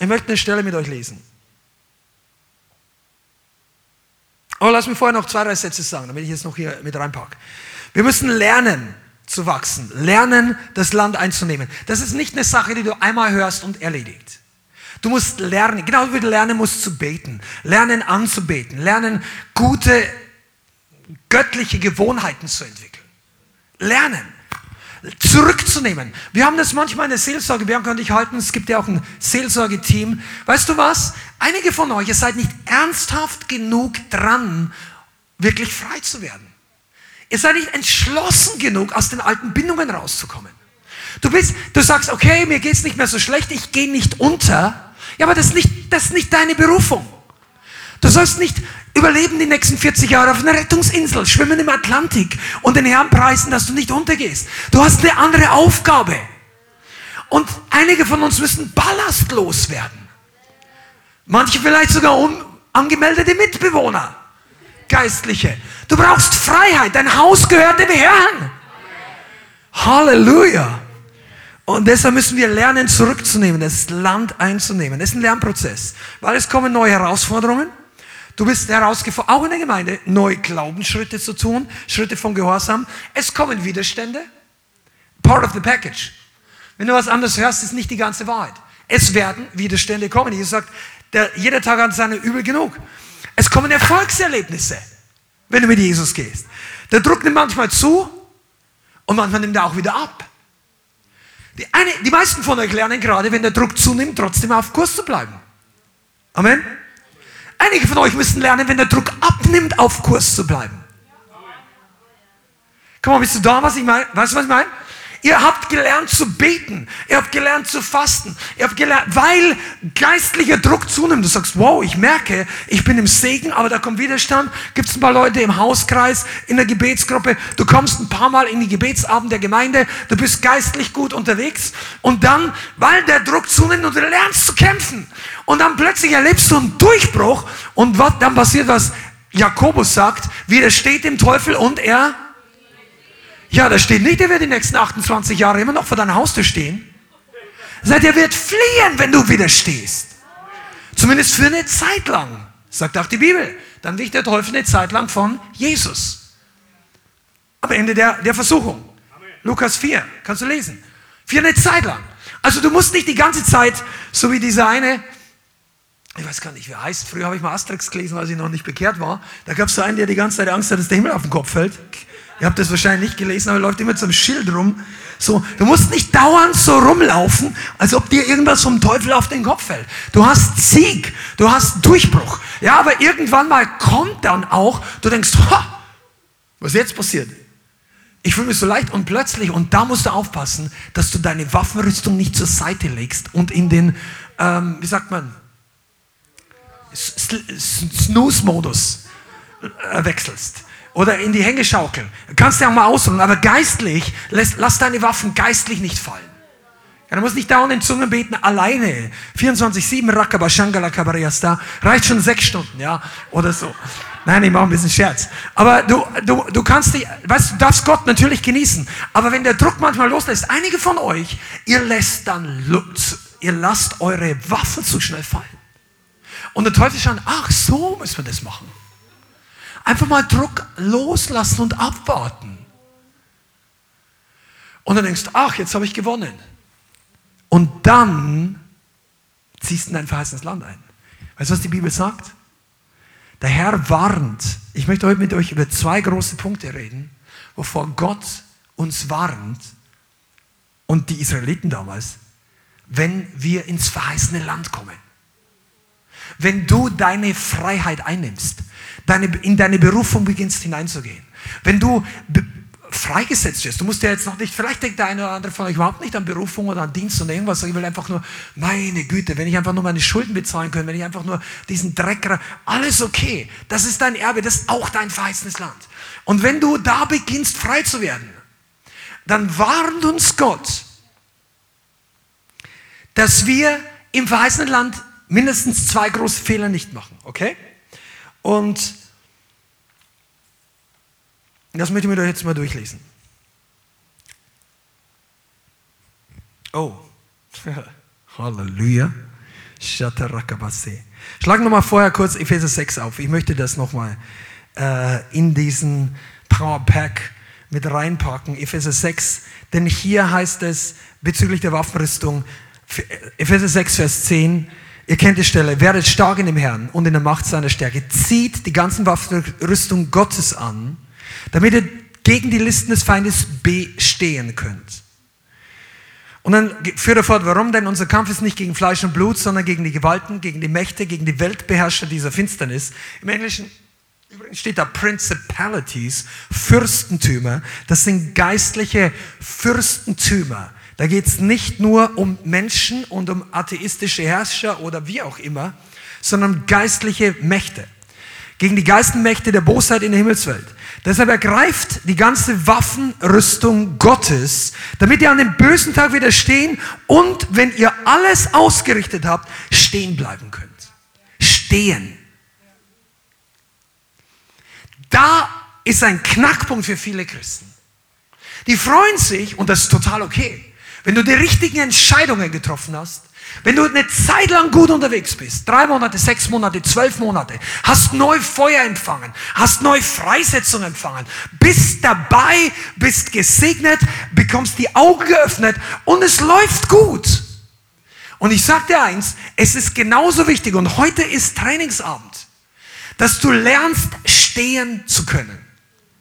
[0.01, 1.23] Ich möchte eine Stelle mit euch lesen.
[4.59, 6.95] Oh, lass mich vorher noch zwei, drei Sätze sagen, damit ich jetzt noch hier mit
[6.95, 7.37] reinpacke.
[7.95, 8.95] Wir müssen lernen
[9.27, 11.69] zu wachsen, lernen, das Land einzunehmen.
[11.87, 14.41] Das ist nicht eine Sache, die du einmal hörst und erledigt.
[15.03, 20.09] Du musst lernen, genau wie du lernen musst zu beten, lernen anzubeten, lernen gute
[21.29, 23.05] göttliche Gewohnheiten zu entwickeln.
[23.79, 24.33] Lernen
[25.19, 26.13] zurückzunehmen.
[26.33, 28.87] Wir haben das manchmal in der Seelsorge, Bianca und ich halten, es gibt ja auch
[28.87, 30.23] ein Seelsorgeteam.
[30.47, 31.15] Weißt du was?
[31.41, 34.73] Einige von euch, ihr seid nicht ernsthaft genug dran,
[35.39, 36.47] wirklich frei zu werden.
[37.31, 40.53] Ihr seid nicht entschlossen genug, aus den alten Bindungen rauszukommen.
[41.21, 44.92] Du bist, du sagst, okay, mir geht's nicht mehr so schlecht, ich gehe nicht unter.
[45.19, 47.07] Ja, aber das ist nicht, das ist nicht deine Berufung.
[48.01, 48.57] Du sollst nicht
[48.95, 53.51] überleben die nächsten 40 Jahre auf einer Rettungsinsel, schwimmen im Atlantik und den Herrn preisen,
[53.51, 54.49] dass du nicht untergehst.
[54.71, 56.17] Du hast eine andere Aufgabe.
[57.29, 60.09] Und einige von uns müssen ballastlos werden.
[61.25, 64.15] Manche vielleicht sogar unangemeldete Mitbewohner,
[64.93, 65.57] Geistliche.
[65.89, 66.95] Du brauchst Freiheit.
[66.95, 68.51] Dein Haus gehört dem Herrn.
[69.73, 70.82] Halleluja.
[71.73, 74.99] Und deshalb müssen wir lernen, zurückzunehmen, das Land einzunehmen.
[74.99, 77.69] Das ist ein Lernprozess, weil es kommen neue Herausforderungen.
[78.37, 82.87] Du bist herausgefordert, auch in der Gemeinde, neue Glaubensschritte zu tun, Schritte von Gehorsam.
[83.15, 84.21] Es kommen Widerstände.
[85.23, 86.13] Part of the package.
[86.77, 88.55] Wenn du was anderes hörst, ist nicht die ganze Wahrheit.
[88.89, 90.33] Es werden Widerstände kommen.
[90.33, 90.69] Jesus sagt,
[91.13, 92.79] der, jeder Tag hat seine Übel genug.
[93.35, 94.77] Es kommen Erfolgserlebnisse,
[95.49, 96.47] wenn du mit Jesus gehst.
[96.91, 98.11] Der Druck nimmt manchmal zu
[99.07, 100.29] und manchmal nimmt er auch wieder ab.
[101.59, 104.97] Die, eine, die meisten von euch lernen gerade, wenn der Druck zunimmt, trotzdem auf Kurs
[104.97, 105.35] zu bleiben.
[106.33, 106.65] Amen.
[107.59, 110.83] Einige von euch müssen lernen, wenn der Druck abnimmt, auf Kurs zu bleiben.
[113.03, 114.07] Komm mal, bist du da, was ich meine?
[114.15, 114.67] Weißt du, was ich meine?
[115.25, 116.89] Ihr habt gelernt zu beten.
[117.09, 118.37] Ihr habt gelernt zu fasten.
[118.57, 119.57] Ihr habt gelernt, weil
[119.95, 121.25] geistlicher Druck zunimmt.
[121.25, 124.51] Du sagst, wow, ich merke, ich bin im Segen, aber da kommt Widerstand.
[124.75, 127.37] Gibt es ein paar Leute im Hauskreis, in der Gebetsgruppe.
[127.57, 129.87] Du kommst ein paar Mal in die Gebetsabend der Gemeinde.
[130.09, 131.73] Du bist geistlich gut unterwegs.
[132.01, 135.07] Und dann, weil der Druck zunimmt und du lernst zu kämpfen.
[135.45, 137.49] Und dann plötzlich erlebst du einen Durchbruch.
[137.75, 138.91] Und was, dann passiert, was
[139.31, 142.15] Jakobus sagt, widersteht dem Teufel und er
[143.53, 146.43] ja, da steht nicht, er wird die nächsten 28 Jahre immer noch vor deiner Haustür
[146.43, 146.89] stehen.
[147.83, 150.09] Sagt, er wird fliehen, wenn du widerstehst.
[150.97, 153.55] Zumindest für eine Zeit lang, sagt auch die Bibel.
[153.83, 156.33] Dann wich der Teufel eine Zeit lang von Jesus.
[157.61, 158.89] Am Ende der, der Versuchung.
[159.43, 160.83] Lukas 4, kannst du lesen.
[161.27, 162.03] Für eine Zeit lang.
[162.41, 163.75] Also du musst nicht die ganze Zeit,
[164.13, 165.03] so wie dieser eine,
[166.17, 167.07] ich weiß gar nicht, wie er heißt.
[167.07, 169.23] Früher habe ich mal Asterix gelesen, als ich noch nicht bekehrt war.
[169.45, 171.23] Da gab es so einen, der die ganze Zeit Angst hat, dass der Himmel auf
[171.23, 171.73] den Kopf fällt.
[172.43, 174.83] Ihr habt das wahrscheinlich nicht gelesen, aber er läuft immer einem Schild rum.
[175.17, 179.45] So, du musst nicht dauernd so rumlaufen, als ob dir irgendwas vom Teufel auf den
[179.45, 179.87] Kopf fällt.
[180.11, 182.41] Du hast Sieg, du hast Durchbruch.
[182.61, 185.83] Ja, aber irgendwann mal kommt dann auch, du denkst, ha,
[186.59, 187.31] was jetzt passiert?
[188.25, 191.53] Ich fühle mich so leicht und plötzlich, und da musst du aufpassen, dass du deine
[191.53, 193.95] Waffenrüstung nicht zur Seite legst und in den,
[194.41, 195.33] ähm, wie sagt man,
[196.93, 199.05] Snooze-Modus
[199.93, 202.05] äh, wechselst oder in die Hängeschaukel.
[202.37, 206.33] Kannst du ja auch mal ausruhen, aber geistlich, lass, lass deine Waffen geistlich nicht fallen.
[207.11, 209.11] Ja, du musst nicht dauernd in Zungen beten, alleine.
[209.39, 211.61] 24-7 Rakaba Shangala Kabariasta.
[211.83, 213.75] Reicht schon sechs Stunden, ja, oder so.
[214.25, 215.29] Nein, ich mache ein bisschen Scherz.
[215.55, 218.89] Aber du, du, du kannst dich, weißt du, darfst Gott natürlich genießen.
[219.13, 222.65] Aber wenn der Druck manchmal loslässt, einige von euch, ihr lässt dann,
[223.41, 225.45] ihr lasst eure Waffen zu schnell fallen.
[226.55, 228.71] Und der Teufel schaut, ach, so müssen wir das machen.
[229.85, 232.59] Einfach mal Druck loslassen und abwarten.
[234.85, 236.35] Und dann denkst du, ach, jetzt habe ich gewonnen.
[237.49, 238.61] Und dann
[239.61, 240.79] ziehst du in dein verheißenes Land ein.
[241.37, 242.33] Weißt du, was die Bibel sagt?
[243.41, 244.59] Der Herr warnt.
[244.73, 247.11] Ich möchte heute mit euch über zwei große Punkte reden,
[247.57, 248.25] wovor Gott
[248.77, 249.61] uns warnt
[250.87, 252.19] und die Israeliten damals,
[252.87, 254.97] wenn wir ins verheißene Land kommen.
[256.39, 258.61] Wenn du deine Freiheit einnimmst,
[259.07, 261.23] deine, in deine Berufung beginnst hineinzugehen.
[261.65, 262.05] Wenn du
[262.95, 263.81] freigesetzt wirst.
[263.81, 266.01] Du musst ja jetzt noch nicht, vielleicht denkt der eine oder andere von euch überhaupt
[266.01, 267.63] nicht an Berufung oder an Dienst oder irgendwas.
[267.63, 268.23] Ich will einfach nur,
[268.55, 271.95] meine Güte, wenn ich einfach nur meine Schulden bezahlen kann, wenn ich einfach nur diesen
[271.95, 272.29] Dreck,
[272.65, 273.49] alles okay.
[273.69, 275.89] Das ist dein Erbe, das ist auch dein verheißenes Land.
[276.25, 278.29] Und wenn du da beginnst, frei zu werden,
[279.27, 280.85] dann warnt uns Gott,
[283.15, 283.81] dass wir
[284.13, 287.57] im verheißenen Land mindestens zwei große Fehler nicht machen, okay?
[288.43, 288.95] Und
[291.73, 293.01] das möchte ich mir doch jetzt mal durchlesen.
[296.73, 296.95] Oh,
[298.39, 299.13] Halleluja.
[301.43, 303.19] Schlag nochmal vorher kurz Epheser 6 auf.
[303.19, 304.17] Ich möchte das nochmal
[304.77, 306.17] äh, in diesen
[306.49, 307.33] Power Pack
[307.71, 308.57] mit reinpacken.
[308.57, 312.45] Epheser 6, denn hier heißt es bezüglich der Waffenrüstung,
[313.39, 314.71] Epheser 6, Vers 10,
[315.07, 318.09] ihr kennt die Stelle, werdet stark in dem Herrn und in der Macht seiner Stärke.
[318.09, 320.97] Zieht die ganzen Waffenrüstung Gottes an
[321.51, 321.89] damit ihr
[322.23, 325.03] gegen die Listen des Feindes bestehen könnt.
[326.43, 329.39] Und dann führt er fort, warum denn unser Kampf ist nicht gegen Fleisch und Blut,
[329.39, 332.93] sondern gegen die Gewalten, gegen die Mächte, gegen die Weltbeherrscher dieser Finsternis.
[333.21, 333.71] Im Englischen
[334.29, 337.63] übrigens steht da Principalities, Fürstentümer.
[337.87, 340.73] Das sind geistliche Fürstentümer.
[340.97, 345.75] Da geht es nicht nur um Menschen und um atheistische Herrscher oder wie auch immer,
[346.21, 347.87] sondern geistliche Mächte.
[348.59, 350.67] Gegen die Geistenmächte der Bosheit in der Himmelswelt.
[351.05, 356.79] Deshalb ergreift die ganze Waffenrüstung Gottes, damit ihr an dem bösen Tag widerstehen
[357.09, 360.71] und wenn ihr alles ausgerichtet habt, stehen bleiben könnt.
[361.41, 362.17] Stehen.
[365.11, 365.49] Da
[365.85, 367.67] ist ein Knackpunkt für viele Christen.
[368.69, 370.72] Die freuen sich, und das ist total okay,
[371.05, 373.25] wenn du die richtigen Entscheidungen getroffen hast,
[373.65, 378.13] wenn du eine Zeit lang gut unterwegs bist, drei Monate, sechs Monate, zwölf Monate, hast
[378.13, 381.27] neu Feuer empfangen, hast neu Freisetzung empfangen,
[381.61, 384.01] bist dabei, bist gesegnet,
[384.33, 387.43] bekommst die Augen geöffnet und es läuft gut.
[388.39, 392.47] Und ich sage dir eins, es ist genauso wichtig und heute ist Trainingsabend,
[393.19, 395.59] dass du lernst, stehen zu können.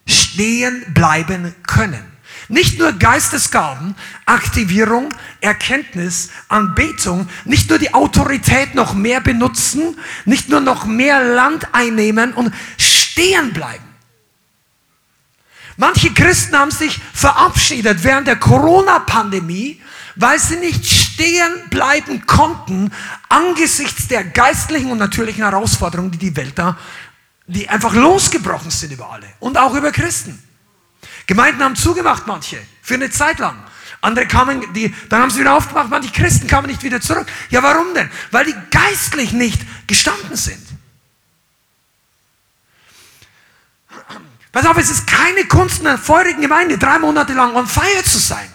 [0.06, 2.11] Stehen bleiben können.
[2.52, 3.94] Nicht nur Geistesgaben,
[4.26, 5.08] Aktivierung,
[5.40, 12.34] Erkenntnis, Anbetung, nicht nur die Autorität noch mehr benutzen, nicht nur noch mehr Land einnehmen
[12.34, 13.82] und stehen bleiben.
[15.78, 19.80] Manche Christen haben sich verabschiedet während der Corona-Pandemie,
[20.16, 22.92] weil sie nicht stehen bleiben konnten
[23.30, 26.76] angesichts der geistlichen und natürlichen Herausforderungen, die die Welt da,
[27.46, 30.51] die einfach losgebrochen sind über alle und auch über Christen.
[31.26, 33.56] Gemeinden haben zugemacht, manche, für eine Zeit lang.
[34.00, 37.26] Andere kamen, die, dann haben sie wieder aufgemacht, manche Christen kamen nicht wieder zurück.
[37.50, 38.10] Ja, warum denn?
[38.32, 40.66] Weil die geistlich nicht gestanden sind.
[44.50, 48.02] Pass auf, es ist keine Kunst in einer feurigen Gemeinde, drei Monate lang on fire
[48.04, 48.52] zu sein.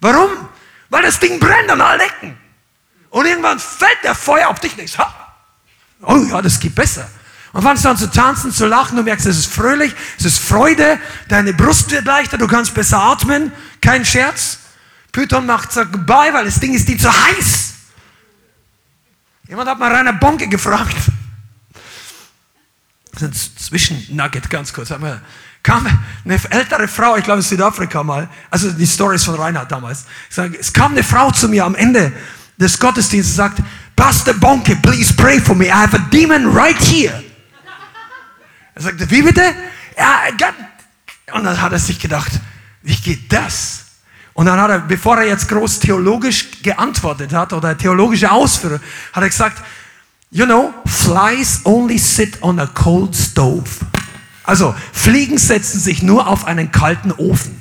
[0.00, 0.30] Warum?
[0.88, 2.38] Weil das Ding brennt an allen Ecken.
[3.10, 4.96] Und irgendwann fällt der Feuer auf dich nicht.
[6.02, 7.10] Oh ja, das geht besser.
[7.52, 11.00] Und fangst an zu tanzen, zu lachen, du merkst, es ist fröhlich, es ist Freude,
[11.28, 14.58] deine Brust wird leichter, du kannst besser atmen, kein Scherz.
[15.10, 17.74] Python macht sagt goodbye, weil das Ding ist die zu heiß.
[19.48, 20.94] Jemand hat mal Rainer Bonke gefragt.
[23.12, 24.92] Das ist ein Zwischennugget, ganz kurz.
[25.62, 25.86] Kam
[26.24, 30.04] eine ältere Frau, ich glaube in Südafrika mal, also die Stories von Reinhard damals.
[30.58, 32.12] Es kam eine Frau zu mir am Ende
[32.58, 33.58] des Gottesdienstes und sagt,
[33.96, 35.66] Pastor Bonke, please pray for me.
[35.66, 37.24] I have a demon right here.
[38.74, 39.42] Er sagte, wie bitte?
[39.96, 40.22] Ja,
[41.32, 42.32] und dann hat er sich gedacht,
[42.82, 43.84] wie geht das?
[44.32, 49.22] Und dann hat er, bevor er jetzt groß theologisch geantwortet hat oder theologische Ausführungen, hat
[49.22, 49.62] er gesagt,
[50.30, 53.68] you know, flies only sit on a cold stove.
[54.44, 57.60] Also, Fliegen setzen sich nur auf einen kalten Ofen.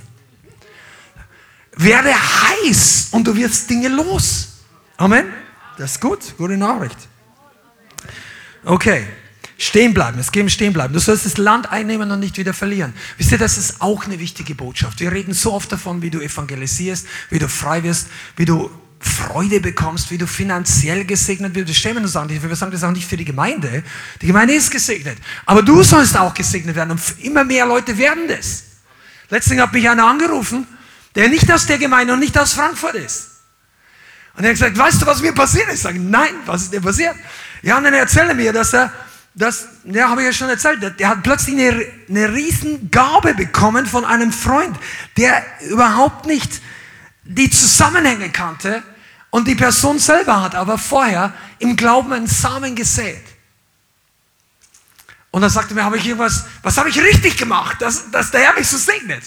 [1.76, 4.50] Werde heiß und du wirst Dinge los.
[4.98, 5.26] Amen.
[5.78, 6.98] Das ist gut, gute Nachricht.
[8.66, 9.08] Okay.
[9.62, 10.94] Stehen bleiben, es um stehen bleiben.
[10.94, 12.94] Du sollst das Land einnehmen und nicht wieder verlieren.
[13.18, 15.02] Wisst ihr, das ist auch eine wichtige Botschaft.
[15.02, 19.60] Wir reden so oft davon, wie du evangelisierst, wie du frei wirst, wie du Freude
[19.60, 21.70] bekommst, wie du finanziell gesegnet wirst.
[21.70, 22.30] Das stellen wir nur sagen.
[22.30, 23.84] Wir sagen das auch nicht für die Gemeinde.
[24.22, 25.18] Die Gemeinde ist gesegnet.
[25.46, 28.64] Aber du sollst auch gesegnet werden und immer mehr Leute werden das.
[29.30, 30.66] Letztens hat mich einer angerufen,
[31.16, 33.28] der nicht aus der Gemeinde und nicht aus Frankfurt ist.
[34.38, 35.76] Und er hat gesagt, weißt du, was mir passiert ist?
[35.76, 37.16] Ich sage, nein, was ist dir passiert?
[37.62, 38.92] Ja, und dann erzählt er mir, dass er,
[39.40, 43.86] das, ja, habe ich ja schon erzählt, der hat plötzlich eine, eine riesen Gabe bekommen
[43.86, 44.78] von einem Freund,
[45.16, 46.62] der überhaupt nicht
[47.24, 48.84] die Zusammenhänge kannte
[49.30, 53.24] und die Person selber hat aber vorher im Glauben einen Samen gesät.
[55.32, 58.42] Und dann sagte mir, habe ich irgendwas, was habe ich richtig gemacht, dass, dass der
[58.42, 59.24] Herr mich so segnet?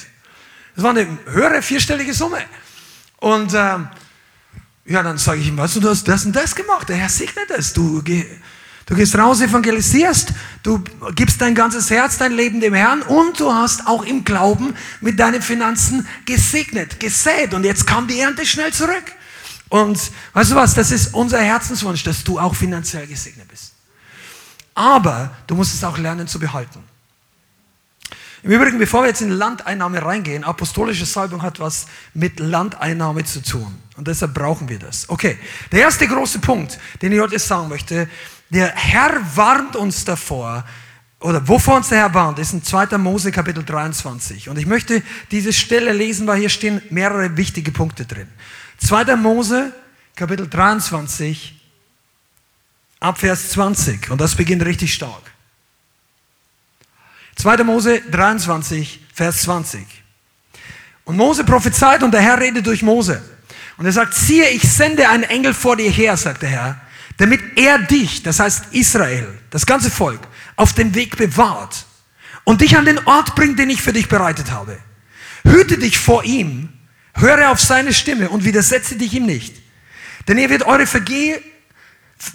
[0.75, 2.45] Das war eine höhere vierstellige Summe.
[3.17, 3.89] Und ähm,
[4.85, 7.09] ja, dann sage ich ihm, weißt du, du hast das und das gemacht, der Herr
[7.09, 7.73] segnet es.
[7.73, 8.03] Du,
[8.93, 13.51] du gehst raus, evangelisierst, du gibst dein ganzes Herz, dein Leben dem Herrn und du
[13.51, 17.55] hast auch im Glauben mit deinen Finanzen gesegnet, gesät.
[17.55, 19.05] Und jetzt kam die Ernte schnell zurück.
[19.71, 19.99] Und
[20.35, 23.73] weißt du was, das ist unser Herzenswunsch, dass du auch finanziell gesegnet bist.
[24.75, 26.85] Aber du musst es auch lernen zu behalten.
[28.43, 33.41] Im Übrigen, bevor wir jetzt in Landeinnahme reingehen, apostolische Salbung hat was mit Landeinnahme zu
[33.41, 33.75] tun.
[33.97, 35.09] Und deshalb brauchen wir das.
[35.09, 35.39] Okay,
[35.71, 38.09] der erste große Punkt, den ich heute sagen möchte,
[38.53, 40.65] der Herr warnt uns davor,
[41.21, 42.99] oder wovor uns der Herr warnt, ist in 2.
[42.99, 44.49] Mose Kapitel 23.
[44.49, 48.29] Und ich möchte diese Stelle lesen, weil hier stehen mehrere wichtige Punkte drin.
[48.79, 49.17] 2.
[49.17, 49.73] Mose
[50.17, 51.61] Kapitel 23
[53.01, 54.11] ab Vers 20.
[54.11, 55.33] Und das beginnt richtig stark.
[57.37, 57.65] 2.
[57.65, 59.87] Mose 23, Vers 20.
[61.05, 63.23] Und Mose prophezeit und der Herr redet durch Mose.
[63.79, 66.81] Und er sagt, siehe, ich sende einen Engel vor dir her, sagt der Herr,
[67.23, 70.19] damit er dich, das heißt Israel, das ganze Volk,
[70.57, 71.87] auf dem Weg bewahrt
[72.43, 74.77] und dich an den Ort bringt, den ich für dich bereitet habe.
[75.45, 76.71] Hüte dich vor ihm,
[77.15, 79.55] höre auf seine Stimme und widersetze dich ihm nicht.
[80.27, 81.41] Denn er wird eure Vergehen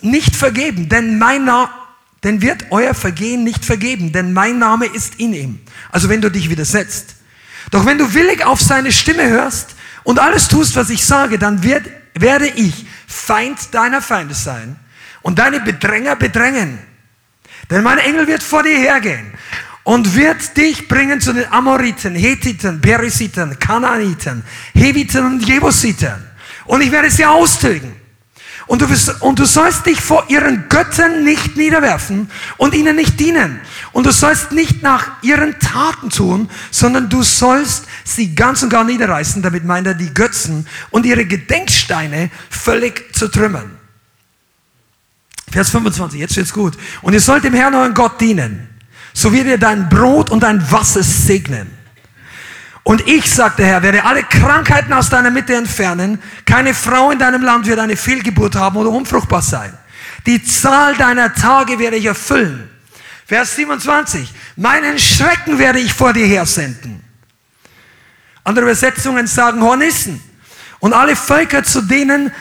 [0.03, 1.69] nicht vergeben, denn mein Name,
[2.23, 5.59] denn wird euer Vergehen nicht vergeben, denn mein Name ist in ihm.
[5.91, 7.15] Also wenn du dich widersetzt.
[7.71, 11.61] Doch wenn du willig auf seine Stimme hörst und alles tust, was ich sage, dann
[11.61, 14.75] wird, werde ich Feind deiner Feinde sein
[15.21, 16.77] und deine Bedränger bedrängen.
[17.69, 19.33] Denn mein Engel wird vor dir hergehen
[19.83, 24.43] und wird dich bringen zu den Amoriten, Hethiten, Perisiten, Kanaaniten,
[24.73, 26.27] Heviten und Jebusiten.
[26.65, 27.95] Und ich werde sie austilgen.
[28.67, 33.17] Und du, wirst, und du sollst dich vor ihren Göttern nicht niederwerfen und ihnen nicht
[33.17, 33.61] dienen.
[33.93, 38.83] Und du sollst nicht nach ihren Taten tun, sondern du sollst sie ganz und gar
[38.83, 39.41] niederreißen.
[39.41, 43.71] Damit meint er die Götzen und ihre Gedenksteine völlig zertrümmern.
[45.51, 46.77] Vers 25, jetzt wird's gut.
[47.01, 48.69] Und ihr sollt dem Herrn euren Gott dienen.
[49.13, 51.67] So wird er dein Brot und dein Wasser segnen.
[52.83, 56.21] Und ich, sagt der Herr, werde alle Krankheiten aus deiner Mitte entfernen.
[56.45, 59.73] Keine Frau in deinem Land wird eine Fehlgeburt haben oder unfruchtbar sein.
[60.25, 62.69] Die Zahl deiner Tage werde ich erfüllen.
[63.25, 64.33] Vers 27.
[64.55, 67.06] Meinen Schrecken werde ich vor dir hersenden.
[68.47, 70.21] Andere Übersetzungen sagen Hornissen.
[70.79, 72.31] Und alle Völker, zu denen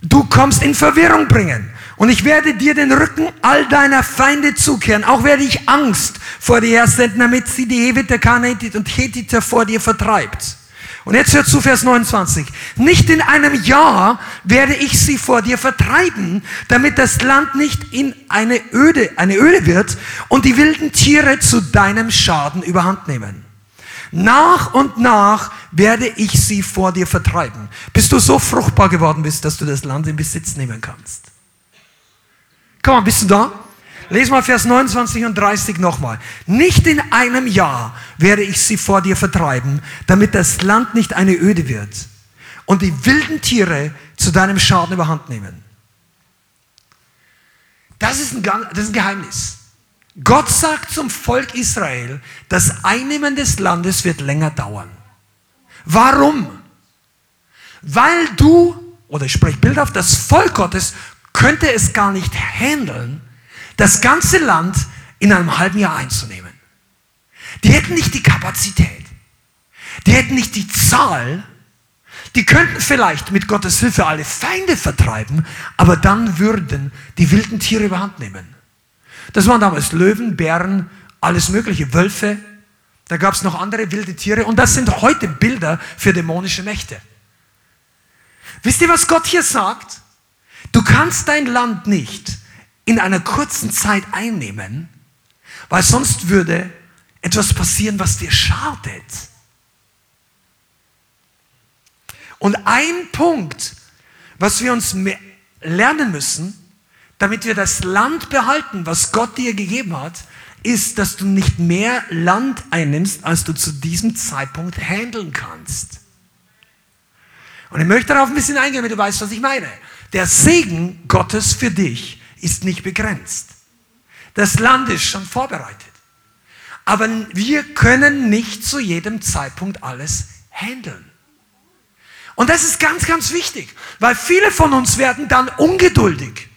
[0.00, 1.70] du kommst, in Verwirrung bringen.
[1.94, 5.04] Und ich werde dir den Rücken all deiner Feinde zukehren.
[5.04, 9.64] Auch werde ich Angst vor dir hersenden, damit sie die Heviter, Kanaaniter und Hethiter vor
[9.64, 10.56] dir vertreibt.
[11.04, 12.44] Und jetzt hört zu Vers 29.
[12.74, 18.12] Nicht in einem Jahr werde ich sie vor dir vertreiben, damit das Land nicht in
[18.28, 23.51] eine Öde, eine Öde wird und die wilden Tiere zu deinem Schaden überhand nehmen.
[24.12, 29.44] Nach und nach werde ich sie vor dir vertreiben, bis du so fruchtbar geworden bist,
[29.44, 31.32] dass du das Land in Besitz nehmen kannst.
[32.82, 33.52] Komm mal, bist du da?
[34.10, 36.18] Lies mal Vers 29 und 30 nochmal.
[36.46, 41.32] Nicht in einem Jahr werde ich sie vor dir vertreiben, damit das Land nicht eine
[41.32, 42.08] Öde wird
[42.66, 45.64] und die wilden Tiere zu deinem Schaden überhand nehmen.
[47.98, 49.58] Das ist ein, das ist ein Geheimnis.
[50.22, 54.90] Gott sagt zum Volk Israel, das Einnehmen des Landes wird länger dauern.
[55.84, 56.50] Warum?
[57.80, 60.94] Weil du, oder ich spreche bildhaft, das Volk Gottes
[61.32, 63.22] könnte es gar nicht handeln,
[63.76, 64.76] das ganze Land
[65.18, 66.52] in einem halben Jahr einzunehmen.
[67.64, 69.06] Die hätten nicht die Kapazität.
[70.06, 71.42] Die hätten nicht die Zahl.
[72.34, 75.46] Die könnten vielleicht mit Gottes Hilfe alle Feinde vertreiben,
[75.76, 78.54] aber dann würden die wilden Tiere überhand nehmen.
[79.32, 82.38] Das waren damals Löwen, Bären, alles mögliche, Wölfe.
[83.08, 87.00] Da gab es noch andere wilde Tiere und das sind heute Bilder für dämonische Mächte.
[88.62, 90.00] Wisst ihr, was Gott hier sagt?
[90.72, 92.38] Du kannst dein Land nicht
[92.84, 94.88] in einer kurzen Zeit einnehmen,
[95.68, 96.70] weil sonst würde
[97.20, 99.04] etwas passieren, was dir schadet.
[102.38, 103.76] Und ein Punkt,
[104.38, 104.96] was wir uns
[105.60, 106.61] lernen müssen,
[107.22, 110.24] damit wir das Land behalten, was Gott dir gegeben hat,
[110.64, 116.00] ist, dass du nicht mehr Land einnimmst, als du zu diesem Zeitpunkt handeln kannst.
[117.70, 119.68] Und ich möchte darauf ein bisschen eingehen, damit du weißt, was ich meine.
[120.12, 123.50] Der Segen Gottes für dich ist nicht begrenzt.
[124.34, 125.92] Das Land ist schon vorbereitet.
[126.84, 131.08] Aber wir können nicht zu jedem Zeitpunkt alles handeln.
[132.34, 136.48] Und das ist ganz, ganz wichtig, weil viele von uns werden dann ungeduldig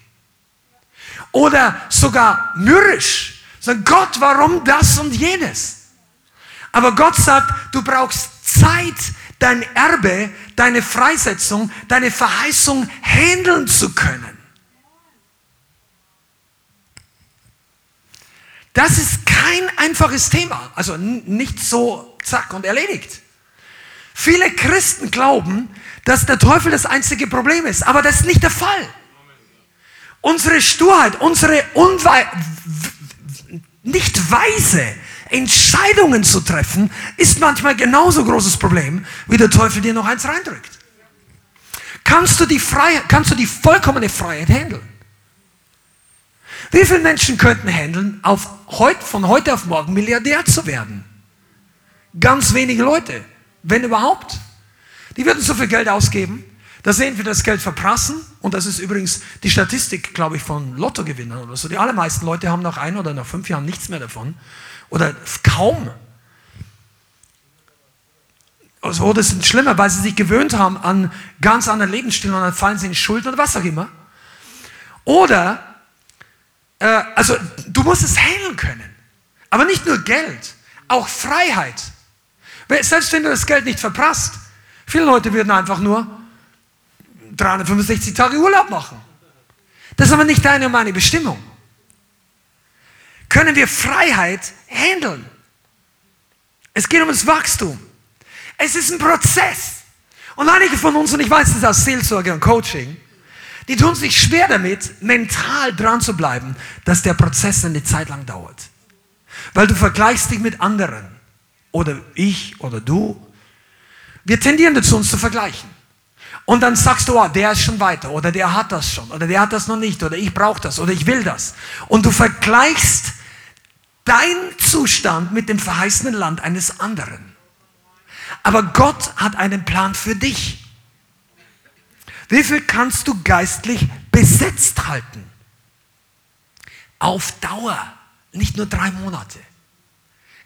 [1.36, 3.44] oder sogar mürrisch.
[3.60, 5.88] Sagen, Gott, warum das und jenes?
[6.72, 8.96] Aber Gott sagt, du brauchst Zeit,
[9.38, 14.38] dein Erbe, deine Freisetzung, deine Verheißung handeln zu können.
[18.72, 20.72] Das ist kein einfaches Thema.
[20.76, 23.22] Also nicht so zack und erledigt.
[24.14, 25.70] Viele Christen glauben,
[26.06, 28.88] dass der Teufel das einzige Problem ist, aber das ist nicht der Fall.
[30.26, 32.26] Unsere Sturheit, unsere Unwei
[33.84, 34.84] nicht weise
[35.30, 40.80] Entscheidungen zu treffen, ist manchmal genauso großes Problem, wie der Teufel dir noch eins reindrückt.
[42.04, 44.82] Kannst du die Freiheit, kannst du die vollkommene Freiheit handeln?
[46.72, 51.04] Wie viele Menschen könnten handeln, auf heut, von heute auf morgen Milliardär zu werden?
[52.20, 53.24] Ganz wenige Leute,
[53.62, 54.40] wenn überhaupt.
[55.18, 56.44] Die würden so viel Geld ausgeben,
[56.86, 58.22] da sehen wir das Geld verprassen.
[58.42, 61.68] Und das ist übrigens die Statistik, glaube ich, von Lottogewinnern oder so.
[61.68, 64.36] Die allermeisten Leute haben nach ein oder nach fünf Jahren nichts mehr davon.
[64.92, 65.90] Oder kaum.
[68.84, 72.54] Also, das ist schlimmer, weil sie sich gewöhnt haben an ganz anderen Lebensstil und dann
[72.54, 73.90] fallen sie in Schulden oder was auch immer.
[75.06, 75.64] Oder
[76.78, 77.36] äh, also
[77.68, 78.96] du musst es handeln können.
[79.50, 80.54] Aber nicht nur Geld,
[80.88, 81.82] auch Freiheit.
[82.82, 84.36] Selbst wenn du das Geld nicht verprasst,
[84.86, 86.25] viele Leute würden einfach nur
[87.36, 89.00] 365 Tage Urlaub machen.
[89.96, 91.42] Das ist aber nicht deine und meine Bestimmung.
[93.30, 95.26] Können wir Freiheit handeln?
[96.74, 97.80] Es geht um das Wachstum.
[98.58, 99.84] Es ist ein Prozess.
[100.36, 102.98] Und einige von uns, und ich weiß das aus Seelsorge und Coaching,
[103.68, 108.26] die tun sich schwer damit, mental dran zu bleiben, dass der Prozess eine Zeit lang
[108.26, 108.70] dauert.
[109.54, 111.08] Weil du vergleichst dich mit anderen.
[111.72, 113.22] Oder ich oder du.
[114.24, 115.70] Wir tendieren dazu, uns zu vergleichen.
[116.46, 119.26] Und dann sagst du, oh, der ist schon weiter oder der hat das schon oder
[119.26, 121.56] der hat das noch nicht oder ich brauche das oder ich will das.
[121.88, 123.14] Und du vergleichst
[124.04, 127.36] deinen Zustand mit dem verheißenen Land eines anderen.
[128.44, 130.64] Aber Gott hat einen Plan für dich.
[132.30, 135.24] Wie viel kannst du geistlich besetzt halten?
[137.00, 137.94] Auf Dauer,
[138.32, 139.40] nicht nur drei Monate.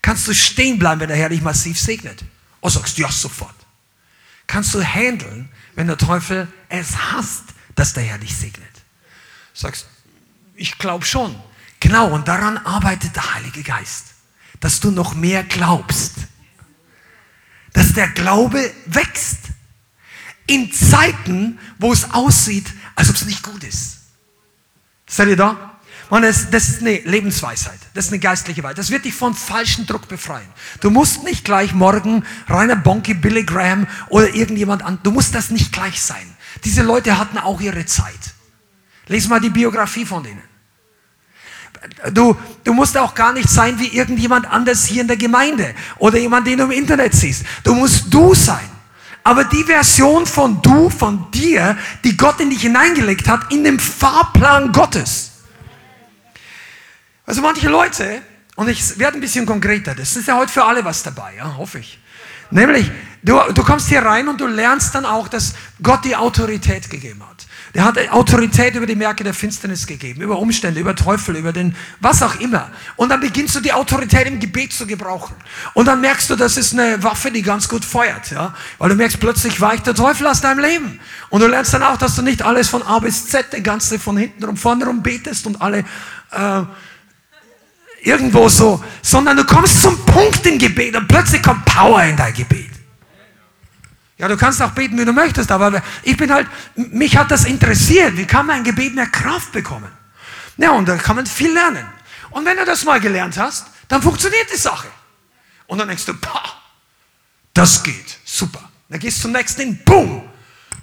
[0.02, 2.24] Kannst du stehen bleiben, wenn der Herr dich massiv segnet?
[2.62, 3.56] Oder sagst du, ja, sofort.
[4.48, 8.68] Kannst du handeln, wenn der Teufel es hasst, dass der Herr dich segnet?
[9.54, 9.88] Sagst,
[10.56, 11.34] ich glaube schon.
[11.80, 14.08] Genau, und daran arbeitet der Heilige Geist,
[14.60, 16.15] dass du noch mehr glaubst.
[17.72, 19.39] Dass der Glaube wächst
[20.48, 24.00] in Zeiten, wo es aussieht, als ob es nicht gut ist.
[25.08, 25.68] Seid ihr da?
[26.10, 27.78] Und das, das ist eine Lebensweisheit.
[27.93, 28.80] Das ist eine geistliche Weisheit.
[28.80, 30.48] Das wird dich von falschem Druck befreien.
[30.82, 35.00] Du musst nicht gleich morgen Rainer Bonke, Billy Graham oder irgendjemand an.
[35.04, 36.36] Du musst das nicht gleich sein.
[36.65, 38.34] Diese Leute hatten auch ihre Zeit.
[39.08, 40.41] Lies mal die Biografie von denen.
[42.12, 46.17] Du, du musst auch gar nicht sein wie irgendjemand anders hier in der Gemeinde oder
[46.17, 47.45] jemand, den du im Internet siehst.
[47.63, 48.69] Du musst du sein
[49.24, 53.78] aber die Version von du, von dir, die Gott in dich hineingelegt hat, in dem
[53.78, 55.29] Fahrplan Gottes.
[57.30, 58.24] Also manche Leute,
[58.56, 61.58] und ich werde ein bisschen konkreter, das ist ja heute für alle was dabei, ja,
[61.58, 62.00] hoffe ich.
[62.50, 62.89] Nämlich,
[63.22, 67.22] du, du kommst hier rein und du lernst dann auch, dass Gott die Autorität gegeben
[67.30, 67.46] hat.
[67.76, 71.76] Der hat Autorität über die Märkte der Finsternis gegeben, über Umstände, über Teufel, über den,
[72.00, 72.72] was auch immer.
[72.96, 75.36] Und dann beginnst du die Autorität im Gebet zu gebrauchen.
[75.76, 78.56] Und dann merkst du, das ist eine Waffe, die ganz gut feuert, ja.
[78.80, 81.00] Weil du merkst, plötzlich weicht der Teufel aus deinem Leben.
[81.30, 84.00] Und du lernst dann auch, dass du nicht alles von A bis Z, den ganze
[84.00, 85.86] von hinten und vorne rum betest und alle,
[86.32, 86.63] äh,
[88.02, 92.34] irgendwo so, sondern du kommst zum Punkt im Gebet und plötzlich kommt Power in dein
[92.34, 92.70] Gebet.
[94.18, 97.45] Ja, du kannst auch beten, wie du möchtest, aber ich bin halt, mich hat das
[97.45, 98.18] interessiert.
[98.18, 99.89] Wie kann man ein Gebet mehr Kraft bekommen?
[100.58, 101.86] Ja, und da kann man viel lernen.
[102.32, 104.89] Und wenn du das mal gelernt hast, dann funktioniert die Sache.
[105.68, 106.43] Und dann denkst du, pah,
[107.54, 108.70] das geht, super.
[108.89, 110.24] Dann gehst du zum nächsten, boom,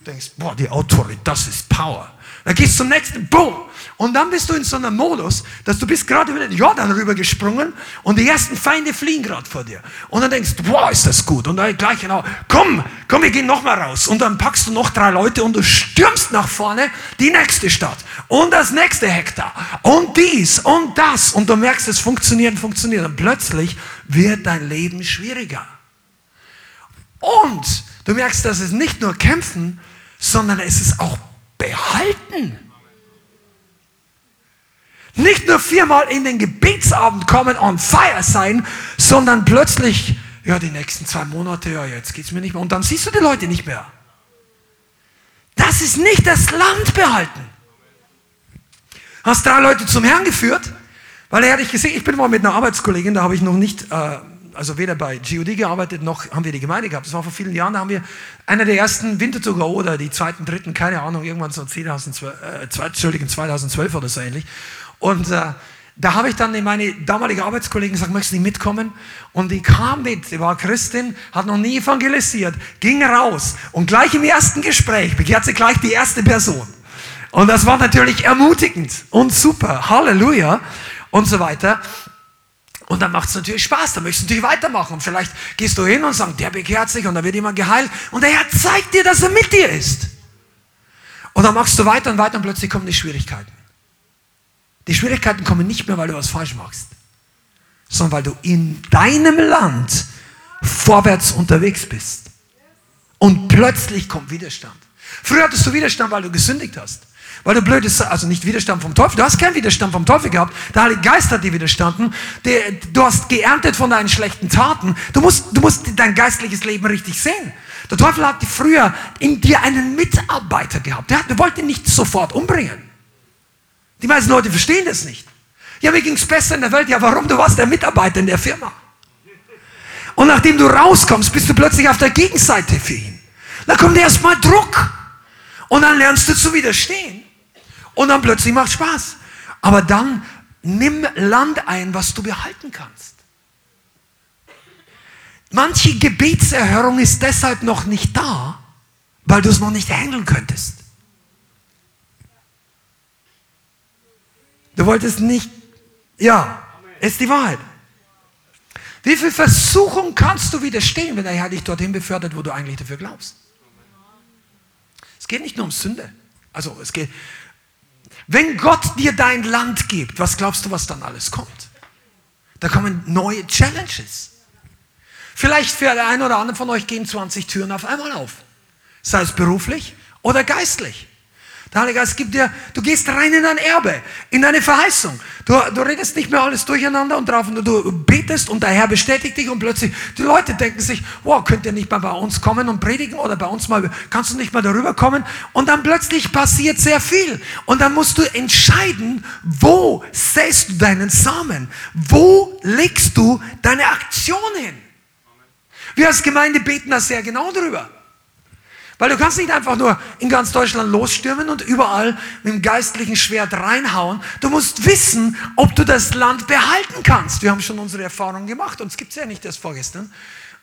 [0.06, 2.10] denkst, boah, die Autorität, das ist Power.
[2.46, 3.56] Dann gehst du zum nächsten, boom.
[3.96, 6.92] Und dann bist du in so einem Modus, dass du bist gerade über den Jordan
[6.92, 7.72] rübergesprungen
[8.04, 9.82] und die ersten Feinde fliehen gerade vor dir.
[10.10, 11.48] Und dann denkst du, boah, ist das gut.
[11.48, 14.06] Und dann gleich genau, komm, komm, wir gehen nochmal raus.
[14.06, 16.88] Und dann packst du noch drei Leute und du stürmst nach vorne,
[17.18, 17.98] die nächste Stadt.
[18.28, 19.52] Und das nächste Hektar.
[19.82, 21.32] Und dies und das.
[21.32, 23.04] Und du merkst, es funktioniert, funktioniert.
[23.04, 23.76] Und plötzlich
[24.06, 25.66] wird dein Leben schwieriger.
[27.18, 29.80] Und du merkst, dass es nicht nur kämpfen,
[30.20, 31.18] sondern es ist auch
[31.58, 32.58] behalten.
[35.14, 38.66] Nicht nur viermal in den Gebetsabend kommen on fire sein,
[38.98, 42.60] sondern plötzlich, ja, die nächsten zwei Monate, ja, jetzt geht es mir nicht mehr.
[42.60, 43.86] Und dann siehst du die Leute nicht mehr.
[45.54, 47.40] Das ist nicht das Land behalten.
[49.24, 50.72] Hast drei Leute zum Herrn geführt,
[51.30, 53.54] weil er hat dich gesehen, ich bin mal mit einer Arbeitskollegin, da habe ich noch
[53.54, 54.18] nicht äh,
[54.56, 57.06] also weder bei GOD gearbeitet, noch haben wir die Gemeinde gehabt.
[57.06, 58.02] Das war vor vielen Jahren, da haben wir
[58.46, 63.28] einer der ersten Wintertour oder die zweiten, dritten, keine Ahnung, irgendwann so 2012, äh, Entschuldigung,
[63.28, 64.44] 2012 oder so ähnlich.
[64.98, 65.52] Und äh,
[65.98, 68.92] da habe ich dann meine damalige Arbeitskollegin gesagt, möchtest du nicht mitkommen?
[69.32, 74.12] Und die kam mit, sie war Christin, hat noch nie evangelisiert, ging raus und gleich
[74.14, 76.66] im ersten Gespräch bekehrt sie gleich die erste Person.
[77.30, 80.60] Und das war natürlich ermutigend und super, Halleluja
[81.10, 81.80] und so weiter.
[82.86, 84.94] Und dann macht es natürlich Spaß, dann möchtest du natürlich weitermachen.
[84.94, 87.90] Und vielleicht gehst du hin und sagst, der bekehrt sich und dann wird jemand geheilt.
[88.12, 90.06] Und der Herr zeigt dir, dass er mit dir ist.
[91.32, 93.52] Und dann machst du weiter und weiter und plötzlich kommen die Schwierigkeiten.
[94.86, 96.88] Die Schwierigkeiten kommen nicht mehr, weil du was falsch machst,
[97.88, 100.06] sondern weil du in deinem Land
[100.62, 102.30] vorwärts unterwegs bist.
[103.18, 104.76] Und plötzlich kommt Widerstand.
[105.22, 107.05] Früher hattest du Widerstand, weil du gesündigt hast.
[107.46, 110.30] Weil du blöd ist, also nicht Widerstand vom Teufel, du hast keinen Widerstand vom Teufel
[110.30, 112.12] gehabt, der Heilige Geist hat dir widerstanden,
[112.92, 117.22] du hast geerntet von deinen schlechten Taten, du musst, du musst dein geistliches Leben richtig
[117.22, 117.52] sehen.
[117.88, 122.82] Der Teufel hat früher in dir einen Mitarbeiter gehabt, der, der wollte nicht sofort umbringen.
[124.02, 125.24] Die meisten Leute verstehen das nicht.
[125.80, 127.28] Ja, mir ging es besser in der Welt, ja warum?
[127.28, 128.72] Du warst der Mitarbeiter in der Firma.
[130.16, 133.20] Und nachdem du rauskommst, bist du plötzlich auf der Gegenseite für ihn.
[133.68, 134.92] Da kommt erstmal Druck.
[135.68, 137.25] Und dann lernst du zu widerstehen.
[137.96, 139.16] Und dann plötzlich macht Spaß.
[139.62, 140.22] Aber dann
[140.62, 143.14] nimm Land ein, was du behalten kannst.
[145.50, 148.58] Manche Gebetserhörung ist deshalb noch nicht da,
[149.24, 150.74] weil du es noch nicht handeln könntest.
[154.76, 155.50] Du wolltest nicht,
[156.18, 156.62] ja,
[157.00, 157.58] ist die Wahrheit.
[159.04, 162.76] Wie viel Versuchung kannst du widerstehen, wenn der Herr dich dorthin befördert, wo du eigentlich
[162.76, 163.36] dafür glaubst?
[165.18, 166.12] Es geht nicht nur um Sünde.
[166.52, 167.08] Also es geht,
[168.26, 171.68] wenn Gott dir dein Land gibt, was glaubst du, was dann alles kommt?
[172.60, 174.32] Da kommen neue Challenges.
[175.34, 178.32] Vielleicht für einen oder anderen von euch gehen 20 Türen auf einmal auf.
[179.02, 181.06] Sei es beruflich oder geistlich.
[181.72, 183.94] Der Heilige Geist gibt dir, du gehst rein in ein Erbe,
[184.30, 185.18] in eine Verheißung.
[185.44, 189.36] Du, du redest nicht mehr alles durcheinander und drauf, du betest und der Herr bestätigt
[189.36, 192.68] dich und plötzlich, die Leute denken sich, wow, könnt ihr nicht mal bei uns kommen
[192.68, 195.24] und predigen oder bei uns mal, kannst du nicht mal darüber kommen?
[195.52, 197.40] Und dann plötzlich passiert sehr viel.
[197.64, 201.68] Und dann musst du entscheiden, wo säst du deinen Samen?
[201.94, 204.74] Wo legst du deine Aktion hin?
[205.96, 207.90] Wir als Gemeinde beten da sehr genau drüber.
[208.98, 213.16] Weil du kannst nicht einfach nur in ganz Deutschland losstürmen und überall mit dem geistlichen
[213.16, 214.22] Schwert reinhauen.
[214.40, 217.42] Du musst wissen, ob du das Land behalten kannst.
[217.42, 218.80] Wir haben schon unsere Erfahrungen gemacht.
[218.80, 220.10] Uns gibt es ja nicht erst vorgestern.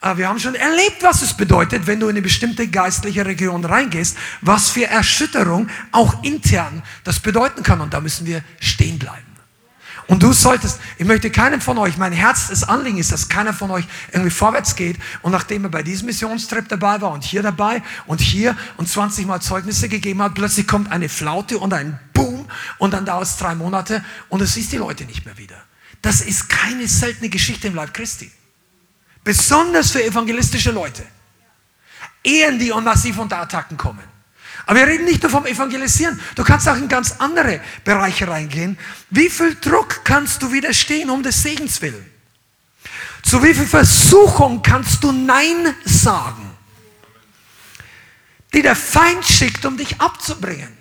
[0.02, 3.64] Aber wir haben schon erlebt, was es bedeutet, wenn du in eine bestimmte geistliche Region
[3.64, 7.82] reingehst, was für Erschütterung auch intern das bedeuten kann.
[7.82, 9.34] Und da müssen wir stehen bleiben.
[10.08, 13.54] Und du solltest, ich möchte keinem von euch, mein Herz, das Anliegen ist, dass keiner
[13.54, 17.42] von euch irgendwie vorwärts geht und nachdem er bei diesem Missionstrip dabei war und hier
[17.42, 22.00] dabei und hier und 20 Mal Zeugnisse gegeben hat, plötzlich kommt eine Flaute und ein
[22.14, 22.48] Boom
[22.80, 25.58] und dann dauert es drei Monate und es siehst die Leute nicht mehr wieder.
[26.02, 28.30] Das ist keine seltene Geschichte im Leib Christi.
[29.24, 31.04] Besonders für evangelistische Leute.
[32.24, 34.13] Ehen, die massiv unter Attacken kommen.
[34.66, 36.20] Aber wir reden nicht nur vom Evangelisieren.
[36.36, 38.78] Du kannst auch in ganz andere Bereiche reingehen.
[39.10, 42.10] Wie viel Druck kannst du widerstehen um des Segens willen?
[43.24, 46.52] Zu wie viel Versuchung kannst du Nein sagen,
[48.54, 50.78] die der Feind schickt, um dich abzubringen?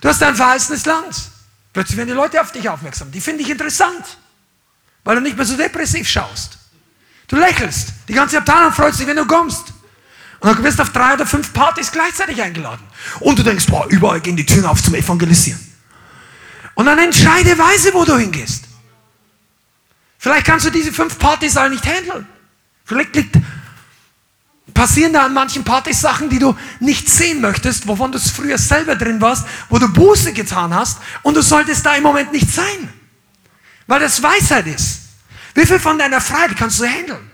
[0.00, 1.30] Du hast ein verheißenes Land.
[1.72, 3.10] Plötzlich werden die Leute auf dich aufmerksam.
[3.10, 4.18] Die finden dich interessant,
[5.02, 6.58] weil du nicht mehr so depressiv schaust.
[7.26, 7.88] Du lächelst.
[8.08, 9.72] Die ganze Abteilung freut sich, wenn du kommst.
[10.44, 12.84] Und dann wirst du auf drei oder fünf Partys gleichzeitig eingeladen.
[13.20, 15.58] Und du denkst, boah, überall gehen die Türen auf zum Evangelisieren.
[16.74, 18.64] Und dann entscheide weise, wo du hingehst.
[20.18, 22.26] Vielleicht kannst du diese fünf Partys alle nicht handeln.
[22.84, 23.38] Vielleicht liegt
[24.74, 28.96] passieren da an manchen Partys Sachen, die du nicht sehen möchtest, wovon du früher selber
[28.96, 32.92] drin warst, wo du Buße getan hast und du solltest da im Moment nicht sein.
[33.86, 35.00] Weil das Weisheit ist.
[35.54, 37.30] Wie viel von deiner Freiheit kannst du handeln?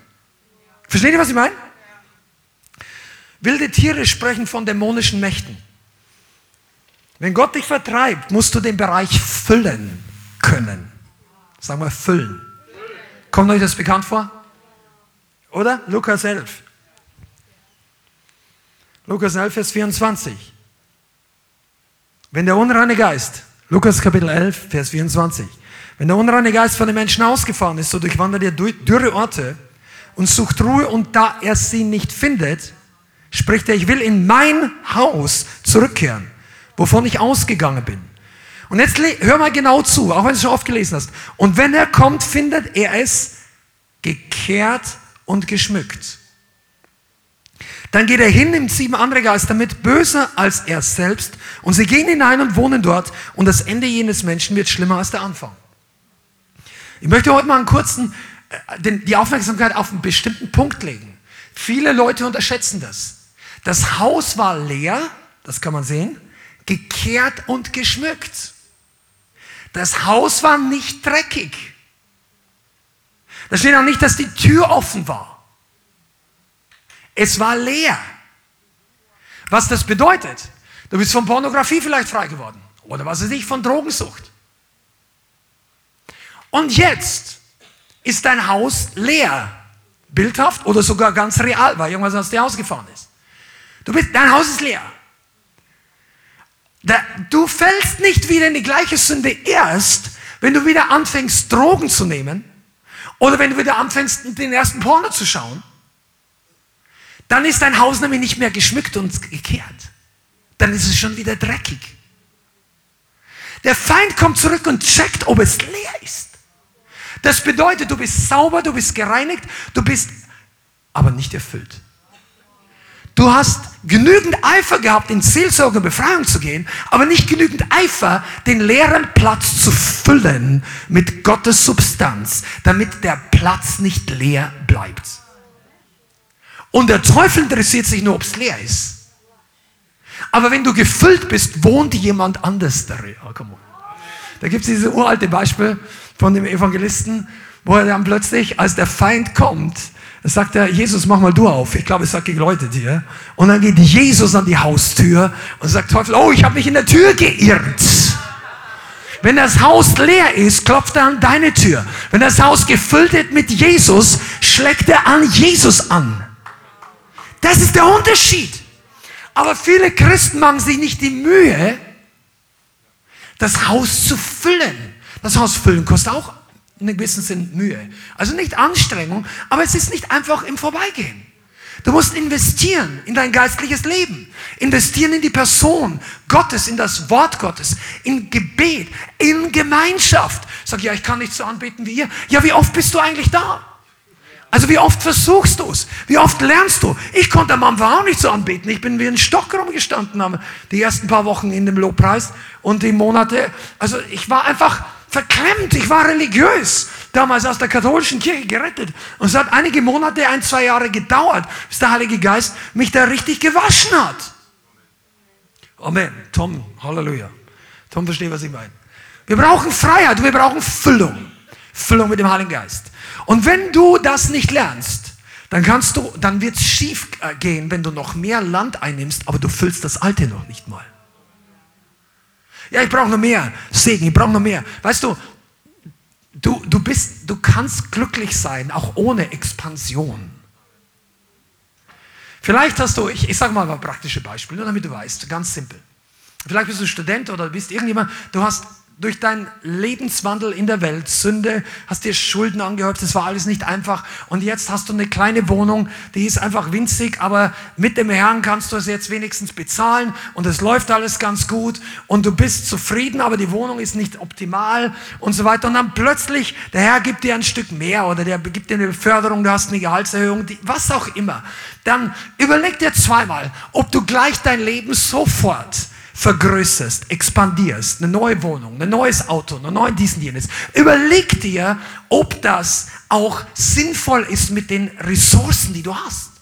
[0.87, 1.70] Versteht ihr, was ich meine?
[3.41, 5.57] Wilde Tiere sprechen von dämonischen Mächten.
[7.19, 10.03] Wenn Gott dich vertreibt, musst du den Bereich füllen
[10.41, 10.91] können.
[11.59, 12.41] Sagen wir füllen.
[13.31, 14.31] Kommt euch das bekannt vor?
[15.51, 15.83] Oder?
[15.87, 16.63] Lukas 11.
[19.07, 20.53] Lukas 11, Vers 24.
[22.31, 25.47] Wenn der unreine Geist, Lukas Kapitel 11, Vers 24,
[25.99, 29.57] wenn der unreine Geist von den Menschen ausgefahren ist, so durchwandert er dürre Orte
[30.15, 32.73] und sucht Ruhe und da er sie nicht findet,
[33.31, 36.31] spricht er, ich will in mein Haus zurückkehren,
[36.77, 38.01] wovon ich ausgegangen bin.
[38.69, 41.11] Und jetzt hör mal genau zu, auch wenn du es schon oft gelesen hast.
[41.37, 43.33] Und wenn er kommt, findet er es
[44.03, 44.83] gekehrt
[45.25, 46.19] und geschmückt.
[47.91, 51.87] Dann geht er hin, nimmt sieben andere Geister mit, böser als er selbst, und sie
[51.87, 55.51] gehen hinein und wohnen dort, und das Ende jenes Menschen wird schlimmer als der Anfang.
[57.01, 58.15] Ich möchte heute mal einen kurzen,
[58.49, 61.19] äh, die Aufmerksamkeit auf einen bestimmten Punkt legen.
[61.55, 63.20] Viele Leute unterschätzen das.
[63.65, 65.11] Das Haus war leer,
[65.43, 66.21] das kann man sehen,
[66.67, 68.55] gekehrt und geschmückt.
[69.73, 71.75] Das Haus war nicht dreckig.
[73.49, 75.45] Da steht auch nicht, dass die Tür offen war.
[77.15, 77.99] Es war leer.
[79.51, 80.49] Was das bedeutet?
[80.89, 82.61] Du bist von Pornografie vielleicht frei geworden.
[82.85, 84.31] Oder was weiß ich, von Drogensucht.
[86.51, 87.41] Und jetzt
[88.03, 89.57] ist dein Haus leer.
[90.09, 93.10] Bildhaft oder sogar ganz real, weil irgendwas aus dir ausgefahren ist.
[93.85, 94.83] Du bist, dein Haus ist leer.
[97.29, 100.11] Du fällst nicht wieder in die gleiche Sünde erst,
[100.41, 102.45] wenn du wieder anfängst, Drogen zu nehmen
[103.19, 105.63] oder wenn du wieder anfängst, den ersten Porno zu schauen.
[107.29, 109.91] Dann ist dein Haus nämlich nicht mehr geschmückt und gekehrt.
[110.59, 111.79] Dann ist es schon wieder dreckig.
[113.63, 116.31] Der Feind kommt zurück und checkt, ob es leer ist.
[117.23, 120.09] Das bedeutet, du bist sauber, du bist gereinigt, du bist
[120.95, 121.81] aber nicht erfüllt.
[123.21, 128.25] Du hast genügend Eifer gehabt, in Seelsorge und Befreiung zu gehen, aber nicht genügend Eifer,
[128.47, 135.07] den leeren Platz zu füllen mit Gottes Substanz, damit der Platz nicht leer bleibt.
[136.71, 139.11] Und der Teufel interessiert sich nur, ob es leer ist.
[140.33, 143.17] Aber wenn du gefüllt bist, wohnt jemand anders darin.
[143.29, 143.35] Oh,
[144.41, 145.79] da gibt es dieses uralte Beispiel
[146.19, 147.29] von dem Evangelisten,
[147.67, 149.77] wo er dann plötzlich, als der Feind kommt,
[150.23, 151.75] sagt er, Jesus, mach mal du auf.
[151.75, 153.03] Ich glaube, es sagt Leute dir.
[153.37, 156.75] Und dann geht Jesus an die Haustür und sagt, Teufel, oh, ich habe mich in
[156.75, 157.83] der Tür geirrt.
[159.23, 161.85] Wenn das Haus leer ist, klopft er an deine Tür.
[162.11, 166.25] Wenn das Haus gefüllt ist mit Jesus, schlägt er an Jesus an.
[167.41, 168.53] Das ist der Unterschied.
[169.35, 171.79] Aber viele Christen machen sich nicht die Mühe,
[173.39, 174.95] das Haus zu füllen.
[175.23, 176.40] Das Haus füllen kostet auch
[176.81, 177.79] in einem gewissen Sinn Mühe.
[178.17, 181.27] Also nicht Anstrengung, aber es ist nicht einfach im Vorbeigehen.
[181.85, 184.29] Du musst investieren in dein geistliches Leben,
[184.59, 190.43] investieren in die Person Gottes, in das Wort Gottes, in Gebet, in Gemeinschaft.
[190.65, 192.09] Sag ja, ich kann nicht so anbeten wie ihr.
[192.29, 193.65] Ja, wie oft bist du eigentlich da?
[194.51, 195.87] Also wie oft versuchst du es?
[196.09, 196.97] Wie oft lernst du?
[197.13, 198.69] Ich konnte am Anfang auch nicht so anbeten.
[198.69, 200.39] Ich bin wie ein Stock rumgestanden
[200.73, 203.51] die ersten paar Wochen in dem Lobpreis und die Monate.
[203.79, 208.91] Also ich war einfach verklemmt, ich war religiös, damals aus der katholischen Kirche gerettet.
[209.19, 213.05] Und es hat einige Monate, ein, zwei Jahre gedauert, bis der Heilige Geist mich da
[213.05, 214.33] richtig gewaschen hat.
[215.79, 216.13] Amen.
[216.33, 217.31] Tom, Halleluja.
[217.91, 218.71] Tom versteht, was ich meine.
[219.27, 221.31] Wir brauchen Freiheit, wir brauchen Füllung.
[221.73, 222.91] Füllung mit dem Heiligen Geist.
[223.27, 225.15] Und wenn du das nicht lernst,
[225.51, 227.09] dann kannst du, dann wird es schief
[227.41, 230.85] gehen, wenn du noch mehr Land einnimmst, aber du füllst das Alte noch nicht mal.
[232.71, 234.65] Ja, ich brauche noch mehr Segen, ich brauche noch mehr.
[234.83, 235.17] Weißt du,
[236.33, 240.31] du, du, bist, du kannst glücklich sein, auch ohne Expansion.
[242.41, 245.53] Vielleicht hast du, ich, ich sage mal ein praktisches Beispiel, nur damit du weißt, ganz
[245.53, 245.79] simpel.
[246.47, 248.67] Vielleicht bist du Student oder bist irgendjemand, du hast
[249.01, 253.65] durch deinen Lebenswandel in der Welt, Sünde, hast dir Schulden angehäuft, das war alles nicht
[253.65, 254.05] einfach.
[254.29, 258.43] Und jetzt hast du eine kleine Wohnung, die ist einfach winzig, aber mit dem Herrn
[258.43, 262.69] kannst du es jetzt wenigstens bezahlen und es läuft alles ganz gut und du bist
[262.69, 265.69] zufrieden, aber die Wohnung ist nicht optimal und so weiter.
[265.69, 268.89] Und dann plötzlich, der Herr gibt dir ein Stück mehr oder der gibt dir eine
[268.89, 271.43] Beförderung, du hast eine Gehaltserhöhung, die, was auch immer.
[271.85, 275.89] Dann überleg dir zweimal, ob du gleich dein Leben sofort
[276.21, 280.49] vergrößerst, expandierst, eine neue Wohnung, ein neues Auto, ein neues diesen, jenes.
[280.75, 281.79] Überleg dir,
[282.11, 286.33] ob das auch sinnvoll ist mit den Ressourcen, die du hast.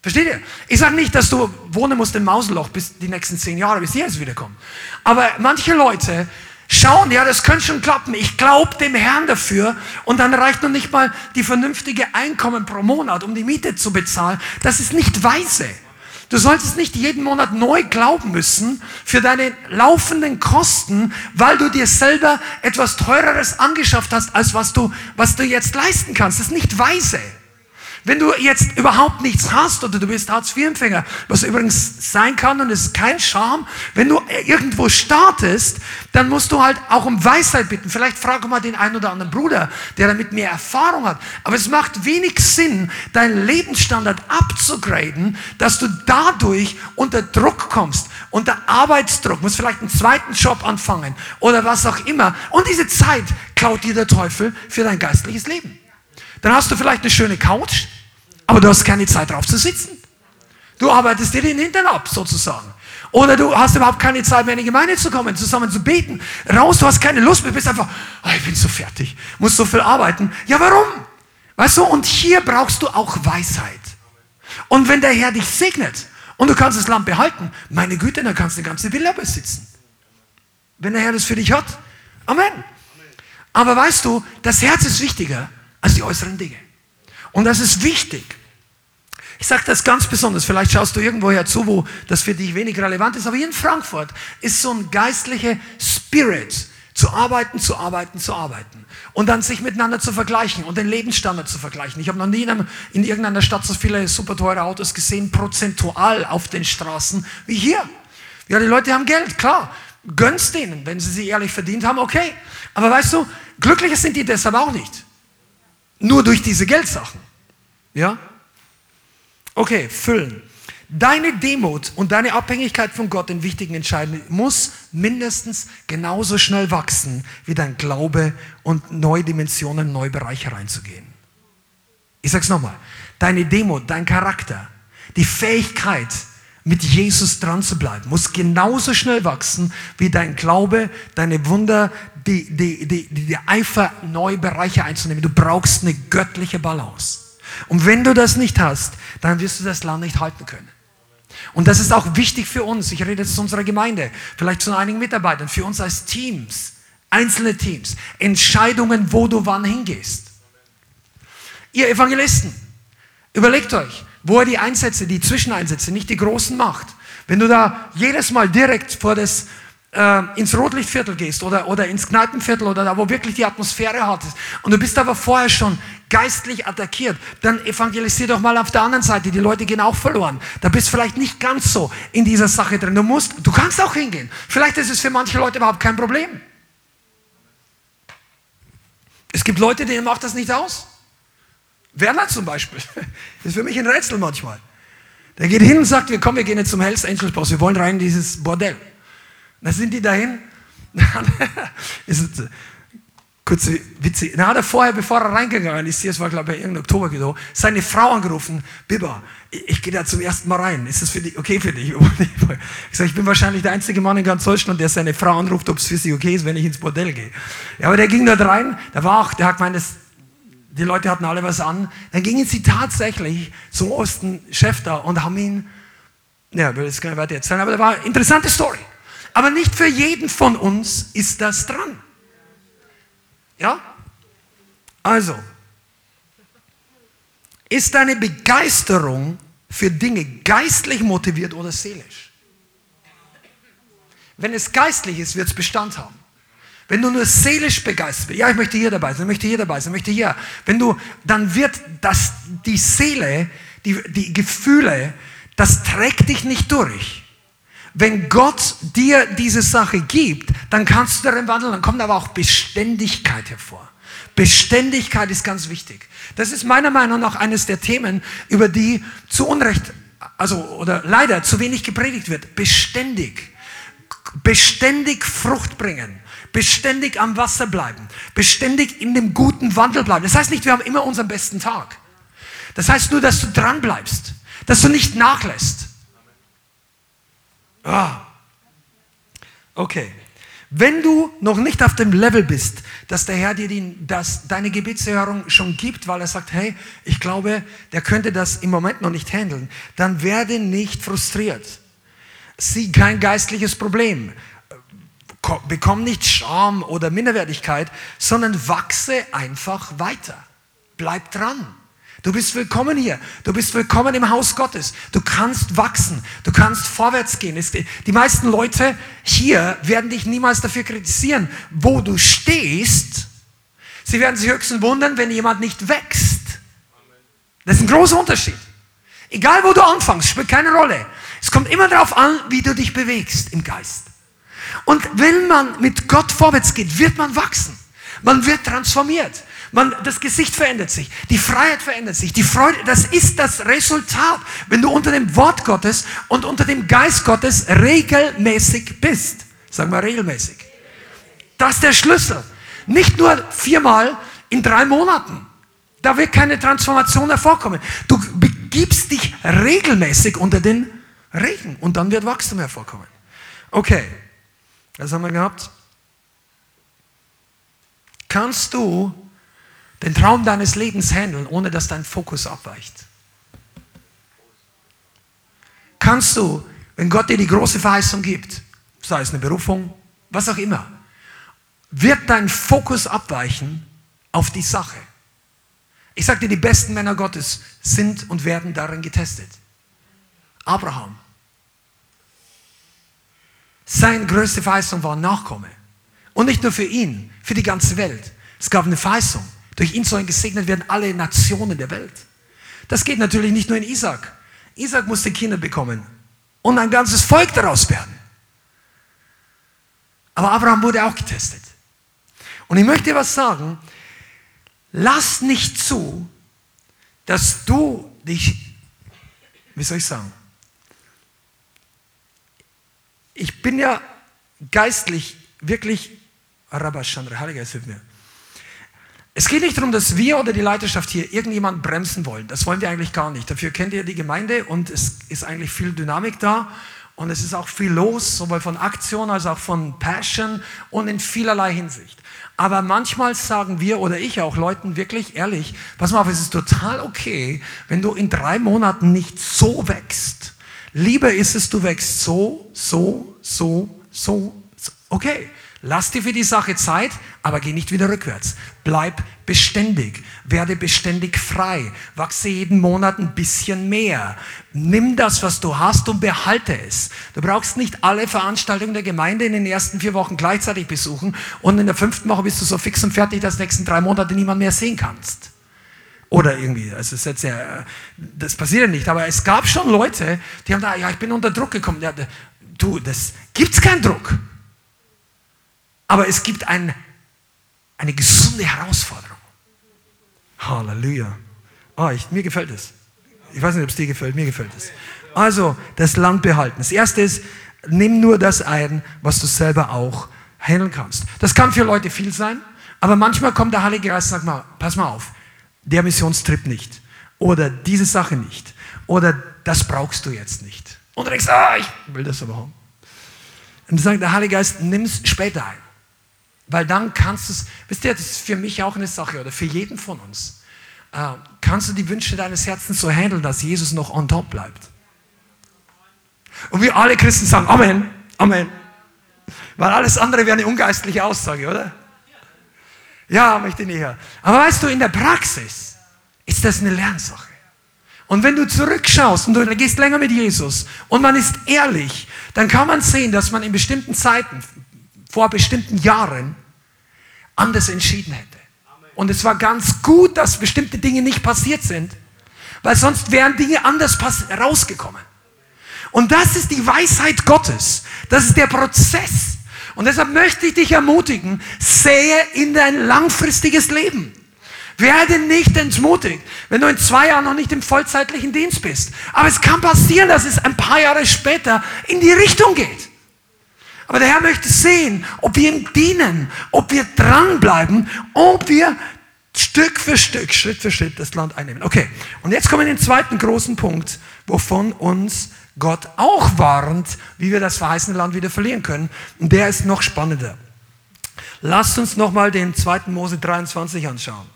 [0.00, 0.40] Versteht ihr?
[0.68, 3.92] Ich sage nicht, dass du wohnen musst im Mausenloch bis die nächsten zehn Jahre, bis
[3.92, 4.54] Jesus wiederkommt.
[5.02, 6.28] Aber manche Leute
[6.68, 8.14] schauen, ja, das könnte schon klappen.
[8.14, 12.84] Ich glaube dem Herrn dafür und dann reicht noch nicht mal die vernünftige Einkommen pro
[12.84, 14.40] Monat, um die Miete zu bezahlen.
[14.62, 15.68] Das ist nicht weise.
[16.34, 21.86] Du solltest nicht jeden Monat neu glauben müssen für deine laufenden Kosten, weil du dir
[21.86, 26.40] selber etwas Teureres angeschafft hast, als was du, was du jetzt leisten kannst.
[26.40, 27.20] Das ist nicht weise.
[28.06, 32.70] Wenn du jetzt überhaupt nichts hast oder du bist Hartz-IV-Empfänger, was übrigens sein kann und
[32.70, 35.78] es ist kein Scham, wenn du irgendwo startest,
[36.12, 37.88] dann musst du halt auch um Weisheit bitten.
[37.88, 41.18] Vielleicht frage mal den einen oder anderen Bruder, der damit mehr Erfahrung hat.
[41.44, 48.58] Aber es macht wenig Sinn, deinen Lebensstandard abzugraden, dass du dadurch unter Druck kommst, unter
[48.66, 52.34] Arbeitsdruck, musst vielleicht einen zweiten Job anfangen oder was auch immer.
[52.50, 53.24] Und diese Zeit
[53.56, 55.78] klaut dir der Teufel für dein geistliches Leben.
[56.44, 57.86] Dann hast du vielleicht eine schöne Couch,
[58.46, 59.96] aber du hast keine Zeit drauf zu sitzen.
[60.78, 62.70] Du arbeitest dir den Hintern ab, sozusagen.
[63.12, 66.20] Oder du hast überhaupt keine Zeit mehr in die Gemeinde zu kommen, zusammen zu beten.
[66.54, 67.88] Raus, du hast keine Lust mehr, bist einfach,
[68.22, 70.30] oh, ich bin so fertig, muss so viel arbeiten.
[70.44, 70.84] Ja, warum?
[71.56, 73.80] Weißt du, und hier brauchst du auch Weisheit.
[74.68, 78.34] Und wenn der Herr dich segnet und du kannst das Land behalten, meine Güte, dann
[78.34, 79.66] kannst du eine ganze Villa besitzen.
[80.76, 81.64] Wenn der Herr das für dich hat.
[82.26, 82.52] Amen.
[83.54, 85.48] Aber weißt du, das Herz ist wichtiger
[85.84, 86.56] als die äußeren Dinge.
[87.32, 88.24] Und das ist wichtig.
[89.38, 92.78] Ich sage das ganz besonders, vielleicht schaust du irgendwoher zu, wo das für dich wenig
[92.78, 94.08] relevant ist, aber hier in Frankfurt
[94.40, 98.86] ist so ein geistlicher Spirit, zu arbeiten, zu arbeiten, zu arbeiten.
[99.12, 102.00] Und dann sich miteinander zu vergleichen und den Lebensstandard zu vergleichen.
[102.00, 105.30] Ich habe noch nie in, einem, in irgendeiner Stadt so viele super teure Autos gesehen,
[105.30, 107.82] prozentual auf den Straßen wie hier.
[108.48, 109.74] Ja, die Leute haben Geld, klar.
[110.16, 112.32] Gönn's denen, wenn sie sie ehrlich verdient haben, okay.
[112.72, 113.26] Aber weißt du,
[113.60, 115.04] glücklicher sind die deshalb auch nicht.
[115.98, 117.20] Nur durch diese Geldsachen.
[117.94, 118.18] Ja?
[119.54, 120.42] Okay, füllen.
[120.88, 127.24] Deine Demut und deine Abhängigkeit von Gott in wichtigen Entscheidungen muss mindestens genauso schnell wachsen
[127.46, 128.32] wie dein Glaube
[128.62, 131.06] und neue Dimensionen, neue Bereiche reinzugehen.
[132.22, 132.76] Ich sag's nochmal.
[133.18, 134.68] Deine Demut, dein Charakter,
[135.16, 136.08] die Fähigkeit,
[136.64, 141.92] mit Jesus dran zu bleiben, muss genauso schnell wachsen wie dein Glaube, deine Wunder,
[142.26, 145.22] die, die, die, die Eifer, neue Bereiche einzunehmen.
[145.22, 147.18] Du brauchst eine göttliche Balance.
[147.68, 150.68] Und wenn du das nicht hast, dann wirst du das Land nicht halten können.
[151.52, 152.90] Und das ist auch wichtig für uns.
[152.92, 156.72] Ich rede jetzt zu unserer Gemeinde, vielleicht zu einigen Mitarbeitern, für uns als Teams,
[157.10, 160.30] einzelne Teams, Entscheidungen, wo du wann hingehst.
[161.72, 162.54] Ihr Evangelisten,
[163.34, 166.88] überlegt euch, wo er die Einsätze, die Zwischeneinsätze, nicht die großen macht.
[167.26, 169.46] Wenn du da jedes Mal direkt vor das
[169.92, 174.24] äh, ins Rotlichtviertel gehst oder, oder ins Kneipenviertel oder da, wo wirklich die Atmosphäre hart
[174.24, 178.82] ist und du bist aber vorher schon geistlich attackiert, dann evangelisier doch mal auf der
[178.82, 179.30] anderen Seite.
[179.30, 180.40] Die Leute gehen auch verloren.
[180.60, 182.94] Da bist vielleicht nicht ganz so in dieser Sache drin.
[182.94, 184.30] Du musst, du kannst auch hingehen.
[184.48, 186.40] Vielleicht ist es für manche Leute überhaupt kein Problem.
[189.32, 190.86] Es gibt Leute, denen macht das nicht aus.
[191.94, 192.80] Werner zum Beispiel.
[192.94, 193.04] Das
[193.44, 194.58] ist für mich ein Rätsel manchmal.
[195.38, 197.60] Der geht hin und sagt, wir kommen, wir gehen jetzt zum Hells Angels Boss, wir
[197.60, 198.76] wollen rein in dieses Bordell.
[199.60, 200.38] Da sind die dahin.
[202.06, 202.42] ist,
[203.44, 204.30] kurze Witze.
[204.36, 207.36] Da hat er vorher, bevor er reingegangen ist, es war glaube ich irgendein Oktober genau,
[207.52, 210.86] seine Frau angerufen, Biber, ich, ich gehe da zum ersten Mal rein.
[210.86, 211.94] Ist das für dich okay für dich?
[212.90, 215.68] Ich sage, ich bin wahrscheinlich der einzige Mann in ganz Deutschland, der seine Frau anruft,
[215.68, 217.30] ob es für sie okay ist, wenn ich ins Bordell gehe.
[217.78, 219.94] Ja, aber der ging dort rein, da war auch, der hat gemeint, das,
[220.76, 221.90] die Leute hatten alle was an.
[222.10, 224.44] Dann gingen sie tatsächlich zum Osten
[224.84, 225.70] da und haben ihn,
[226.52, 228.80] ja, will jetzt gar nicht weiter erzählen, aber da war eine interessante Story.
[229.34, 232.00] Aber nicht für jeden von uns ist das dran.
[233.58, 233.78] Ja?
[235.02, 235.36] Also,
[237.68, 239.38] ist deine Begeisterung
[239.70, 242.32] für Dinge geistlich motiviert oder seelisch?
[244.36, 246.23] Wenn es geistlich ist, wird es Bestand haben.
[246.88, 249.58] Wenn du nur seelisch begeistert bist, ja, ich möchte hier dabei sein, ich möchte hier
[249.58, 252.32] dabei sein, ich möchte hier, wenn du, dann wird das,
[252.66, 253.48] die Seele,
[253.84, 255.14] die, die Gefühle,
[255.56, 257.22] das trägt dich nicht durch.
[257.94, 262.28] Wenn Gott dir diese Sache gibt, dann kannst du darin wandeln, dann kommt aber auch
[262.28, 263.88] Beständigkeit hervor.
[264.34, 266.08] Beständigkeit ist ganz wichtig.
[266.34, 269.92] Das ist meiner Meinung nach eines der Themen, über die zu Unrecht,
[270.36, 272.56] also oder leider zu wenig gepredigt wird.
[272.56, 273.52] Beständig.
[274.42, 276.18] Beständig Frucht bringen.
[276.54, 278.06] Beständig am Wasser bleiben.
[278.36, 280.22] Beständig in dem guten Wandel bleiben.
[280.22, 281.98] Das heißt nicht, wir haben immer unseren besten Tag.
[282.74, 284.34] Das heißt nur, dass du dran bleibst.
[284.64, 285.88] Dass du nicht nachlässt.
[287.82, 288.20] Ah.
[289.74, 290.12] Okay.
[290.70, 294.70] Wenn du noch nicht auf dem Level bist, dass der Herr dir die, dass deine
[294.70, 299.10] Gebetserhörung schon gibt, weil er sagt, hey, ich glaube, der könnte das im Moment noch
[299.10, 301.80] nicht handeln, dann werde nicht frustriert.
[302.58, 304.32] Sieh kein geistliches Problem.
[305.68, 310.36] Bekomm nicht Scham oder Minderwertigkeit, sondern wachse einfach weiter.
[310.96, 311.74] Bleib dran.
[312.22, 313.20] Du bist willkommen hier.
[313.42, 314.94] Du bist willkommen im Haus Gottes.
[315.12, 316.24] Du kannst wachsen.
[316.42, 317.62] Du kannst vorwärts gehen.
[318.06, 323.26] Die meisten Leute hier werden dich niemals dafür kritisieren, wo du stehst.
[324.04, 326.60] Sie werden sich höchstens wundern, wenn jemand nicht wächst.
[327.66, 328.56] Das ist ein großer Unterschied.
[329.28, 331.04] Egal wo du anfängst, spielt keine Rolle.
[331.42, 334.04] Es kommt immer darauf an, wie du dich bewegst im Geist.
[334.84, 337.78] Und wenn man mit Gott vorwärts geht, wird man wachsen.
[338.22, 339.44] Man wird transformiert.
[339.72, 344.38] Man, das Gesicht verändert sich, die Freiheit verändert sich, die Freude, das ist das Resultat,
[344.68, 349.40] wenn du unter dem Wort Gottes und unter dem Geist Gottes regelmäßig bist.
[349.68, 350.58] Sag mal regelmäßig.
[351.58, 352.44] Das ist der Schlüssel.
[352.86, 354.16] Nicht nur viermal
[354.48, 355.44] in drei Monaten.
[356.00, 357.80] Da wird keine Transformation hervorkommen.
[358.06, 360.86] Du begibst dich regelmäßig unter den
[361.32, 363.08] Regen und dann wird Wachstum hervorkommen.
[363.72, 364.04] Okay,
[364.96, 365.70] das haben wir gehabt.
[368.28, 369.14] Kannst du
[370.02, 373.06] den Traum deines Lebens handeln, ohne dass dein Fokus abweicht?
[375.98, 376.66] Kannst du,
[376.96, 378.60] wenn Gott dir die große Verheißung gibt,
[379.00, 379.94] sei es eine Berufung,
[380.30, 380.86] was auch immer,
[381.90, 383.86] wird dein Fokus abweichen
[384.32, 384.98] auf die Sache?
[386.14, 389.48] Ich sage dir, die besten Männer Gottes sind und werden darin getestet.
[390.64, 391.18] Abraham.
[393.84, 395.68] Seine größte Verheißung war Nachkomme.
[396.32, 398.32] Und nicht nur für ihn, für die ganze Welt.
[398.58, 399.46] Es gab eine Verheißung.
[399.76, 402.12] Durch ihn sollen gesegnet werden alle Nationen der Welt.
[402.88, 404.32] Das geht natürlich nicht nur in Isaac.
[404.76, 406.06] Isaac musste Kinder bekommen
[406.62, 408.12] und ein ganzes Volk daraus werden.
[410.34, 411.62] Aber Abraham wurde auch getestet.
[412.68, 413.78] Und ich möchte was sagen.
[414.92, 416.28] Lass nicht zu,
[417.26, 418.76] dass du dich,
[419.74, 420.32] wie soll ich sagen,
[423.34, 424.00] ich bin ja
[424.70, 426.10] geistlich wirklich,
[426.70, 428.00] Arabashandra, Heiliger Geist, hilf mir.
[429.36, 432.46] Es geht nicht darum, dass wir oder die Leiterschaft hier irgendjemand bremsen wollen.
[432.46, 433.50] Das wollen wir eigentlich gar nicht.
[433.50, 436.70] Dafür kennt ihr die Gemeinde und es ist eigentlich viel Dynamik da
[437.16, 441.18] und es ist auch viel los, sowohl von Aktion als auch von Passion und in
[441.18, 442.22] vielerlei Hinsicht.
[442.56, 446.52] Aber manchmal sagen wir oder ich auch Leuten wirklich ehrlich, pass mal auf, es ist
[446.52, 450.53] total okay, wenn du in drei Monaten nicht so wächst.
[450.94, 454.54] Lieber ist es, du wächst so, so, so, so.
[455.10, 455.50] Okay,
[455.86, 457.10] Lass dir für die Sache Zeit,
[457.42, 458.56] aber geh nicht wieder rückwärts.
[458.84, 460.22] Bleib beständig.
[460.44, 461.92] Werde beständig frei.
[462.14, 464.34] Wachse jeden Monat ein bisschen mehr.
[464.72, 467.10] Nimm das, was du hast und behalte es.
[467.34, 471.78] Du brauchst nicht alle Veranstaltungen der Gemeinde in den ersten vier Wochen gleichzeitig besuchen und
[471.78, 474.60] in der fünften Woche bist du so fix und fertig, dass nächsten drei Monate niemand
[474.60, 475.50] mehr sehen kannst.
[476.34, 477.84] Oder irgendwie, also das, ja,
[478.16, 479.08] das passiert ja nicht.
[479.08, 482.00] Aber es gab schon Leute, die haben da, ja, ich bin unter Druck gekommen.
[482.00, 482.12] Ja,
[482.76, 484.36] du, das gibt's keinen Druck.
[486.08, 486.92] Aber es gibt ein,
[487.98, 489.36] eine gesunde Herausforderung.
[490.58, 491.38] Halleluja.
[491.94, 492.94] Ah, ich, mir gefällt es.
[493.52, 494.90] Ich weiß nicht, ob es dir gefällt, mir gefällt es.
[495.36, 496.78] Also, das Land behalten.
[496.78, 497.44] Das erste ist,
[497.86, 500.26] nimm nur das ein, was du selber auch
[500.58, 501.26] handeln kannst.
[501.38, 502.60] Das kann für Leute viel sein,
[502.98, 505.30] aber manchmal kommt der Heilige Geist und sagt mal, pass mal auf,
[505.84, 507.00] der Missionstrip nicht.
[507.38, 508.74] Oder diese Sache nicht.
[509.06, 510.98] Oder das brauchst du jetzt nicht.
[511.14, 512.72] Und du denkst, ah, ich will das aber haben.
[513.90, 515.78] Und sagt der Heilige Geist, nimm es später ein.
[516.66, 519.52] Weil dann kannst du es, wisst ihr, das ist für mich auch eine Sache oder
[519.52, 520.62] für jeden von uns.
[521.12, 524.88] Äh, kannst du die Wünsche deines Herzens so handeln, dass Jesus noch on top bleibt?
[526.70, 528.68] Und wir alle Christen sagen Amen, Amen.
[529.76, 531.92] Weil alles andere wäre eine ungeistliche Aussage, oder?
[533.28, 534.18] Ja, möchte ich nicht hören.
[534.42, 535.96] Aber weißt du, in der Praxis
[536.46, 537.48] ist das eine Lernsache.
[538.26, 542.68] Und wenn du zurückschaust und du gehst länger mit Jesus und man ist ehrlich, dann
[542.68, 544.62] kann man sehen, dass man in bestimmten Zeiten,
[545.30, 546.56] vor bestimmten Jahren
[547.56, 548.58] anders entschieden hätte.
[549.14, 552.12] Und es war ganz gut, dass bestimmte Dinge nicht passiert sind,
[552.82, 554.18] weil sonst wären Dinge anders
[554.50, 555.22] rausgekommen.
[556.10, 558.04] Und das ist die Weisheit Gottes.
[558.28, 559.58] Das ist der Prozess.
[559.94, 564.32] Und deshalb möchte ich dich ermutigen, sehe in dein langfristiges Leben.
[564.96, 569.12] Werde nicht entmutigt, wenn du in zwei Jahren noch nicht im vollzeitlichen Dienst bist.
[569.32, 573.08] Aber es kann passieren, dass es ein paar Jahre später in die Richtung geht.
[574.06, 578.96] Aber der Herr möchte sehen, ob wir ihm dienen, ob wir dranbleiben, ob wir
[579.56, 581.82] Stück für Stück, Schritt für Schritt das Land einnehmen.
[581.82, 582.08] Okay,
[582.42, 587.50] und jetzt kommen wir in den zweiten großen Punkt, wovon uns Gott auch warnt, wie
[587.50, 589.10] wir das verheißene Land wieder verlieren können.
[589.38, 590.56] Und der ist noch spannender.
[591.60, 593.02] Lasst uns nochmal den 2.
[593.06, 594.46] Mose 23 anschauen.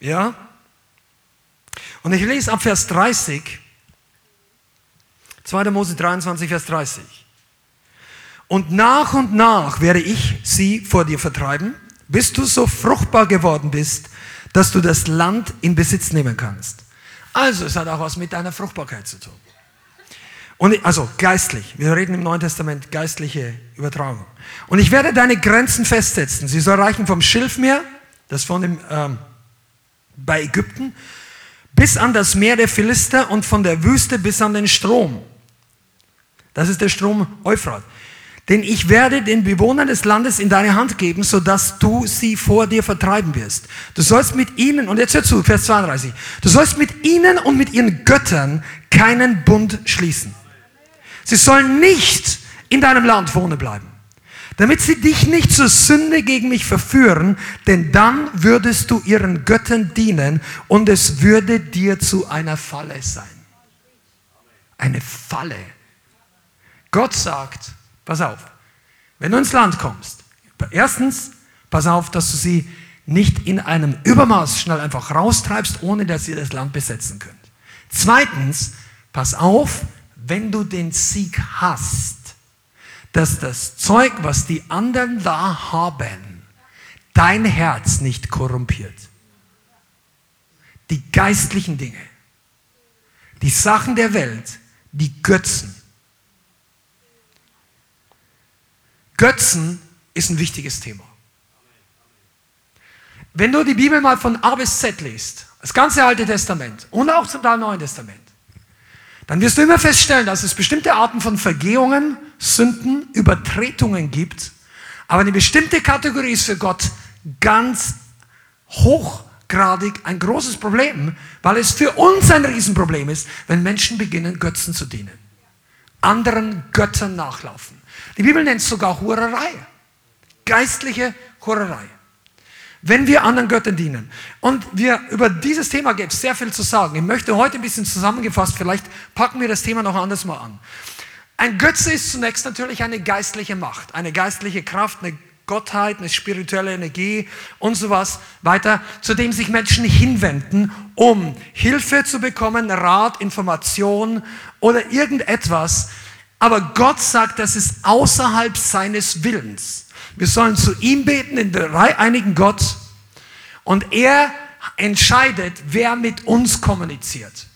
[0.00, 0.34] Ja?
[2.02, 3.60] Und ich lese ab Vers 30.
[5.44, 5.70] 2.
[5.70, 7.04] Mose 23, Vers 30.
[8.48, 11.74] Und nach und nach werde ich sie vor dir vertreiben,
[12.08, 14.10] bis du so fruchtbar geworden bist,
[14.52, 16.84] dass du das Land in Besitz nehmen kannst.
[17.32, 19.32] Also, es hat auch was mit deiner Fruchtbarkeit zu tun.
[20.58, 21.74] Und, also geistlich.
[21.78, 24.24] Wir reden im Neuen Testament geistliche Übertragung.
[24.68, 26.46] Und ich werde deine Grenzen festsetzen.
[26.46, 27.82] Sie soll reichen vom Schilfmeer,
[28.28, 29.18] das von dem, ähm,
[30.16, 30.94] bei Ägypten,
[31.74, 35.22] bis an das Meer der Philister und von der Wüste bis an den Strom.
[36.54, 37.82] Das ist der Strom Euphrat.
[38.48, 42.66] Denn ich werde den Bewohnern des Landes in deine Hand geben, sodass du sie vor
[42.66, 43.68] dir vertreiben wirst.
[43.94, 47.56] Du sollst mit ihnen, und jetzt hör zu, Vers 32, du sollst mit ihnen und
[47.56, 50.34] mit ihren Göttern keinen Bund schließen.
[51.24, 53.86] Sie sollen nicht in deinem Land wohnen bleiben,
[54.56, 57.38] damit sie dich nicht zur Sünde gegen mich verführen,
[57.68, 63.24] denn dann würdest du ihren Göttern dienen und es würde dir zu einer Falle sein.
[64.78, 65.56] Eine Falle.
[66.90, 67.70] Gott sagt,
[68.04, 68.38] Pass auf,
[69.18, 70.24] wenn du ins Land kommst,
[70.70, 71.32] erstens,
[71.70, 72.68] pass auf, dass du sie
[73.06, 77.36] nicht in einem Übermaß schnell einfach raustreibst, ohne dass ihr das Land besetzen könnt.
[77.88, 78.72] Zweitens,
[79.12, 79.82] pass auf,
[80.16, 82.34] wenn du den Sieg hast,
[83.12, 86.42] dass das Zeug, was die anderen da haben,
[87.12, 88.94] dein Herz nicht korrumpiert.
[90.90, 92.00] Die geistlichen Dinge,
[93.42, 94.58] die Sachen der Welt,
[94.92, 95.74] die Götzen,
[99.22, 99.80] Götzen
[100.14, 101.04] ist ein wichtiges Thema.
[103.34, 107.08] Wenn du die Bibel mal von A bis Z liest, das ganze Alte Testament und
[107.08, 108.18] auch zum Teil Neuen Testament,
[109.28, 114.50] dann wirst du immer feststellen, dass es bestimmte Arten von Vergehungen, Sünden, Übertretungen gibt,
[115.06, 116.90] aber eine bestimmte Kategorie ist für Gott
[117.38, 117.94] ganz
[118.70, 124.74] hochgradig ein großes Problem, weil es für uns ein Riesenproblem ist, wenn Menschen beginnen, Götzen
[124.74, 125.16] zu dienen,
[126.00, 127.81] anderen Göttern nachlaufen.
[128.16, 129.50] Die Bibel nennt es sogar Hurerei.
[130.44, 131.14] Geistliche
[131.46, 131.84] Hurerei.
[132.82, 134.10] Wenn wir anderen Göttern dienen.
[134.40, 136.96] Und wir, über dieses Thema gibt es sehr viel zu sagen.
[136.96, 138.84] Ich möchte heute ein bisschen zusammengefasst, vielleicht
[139.14, 140.58] packen wir das Thema noch anders mal an.
[141.36, 146.72] Ein Götze ist zunächst natürlich eine geistliche Macht, eine geistliche Kraft, eine Gottheit, eine spirituelle
[146.74, 154.22] Energie und sowas weiter, zu dem sich Menschen hinwenden, um Hilfe zu bekommen, Rat, Information
[154.60, 155.90] oder irgendetwas,
[156.42, 159.86] aber Gott sagt, das ist außerhalb seines Willens.
[160.16, 162.60] Wir sollen zu ihm beten, in der einigen Gott.
[163.62, 164.32] Und er
[164.76, 167.46] entscheidet, wer mit uns kommuniziert.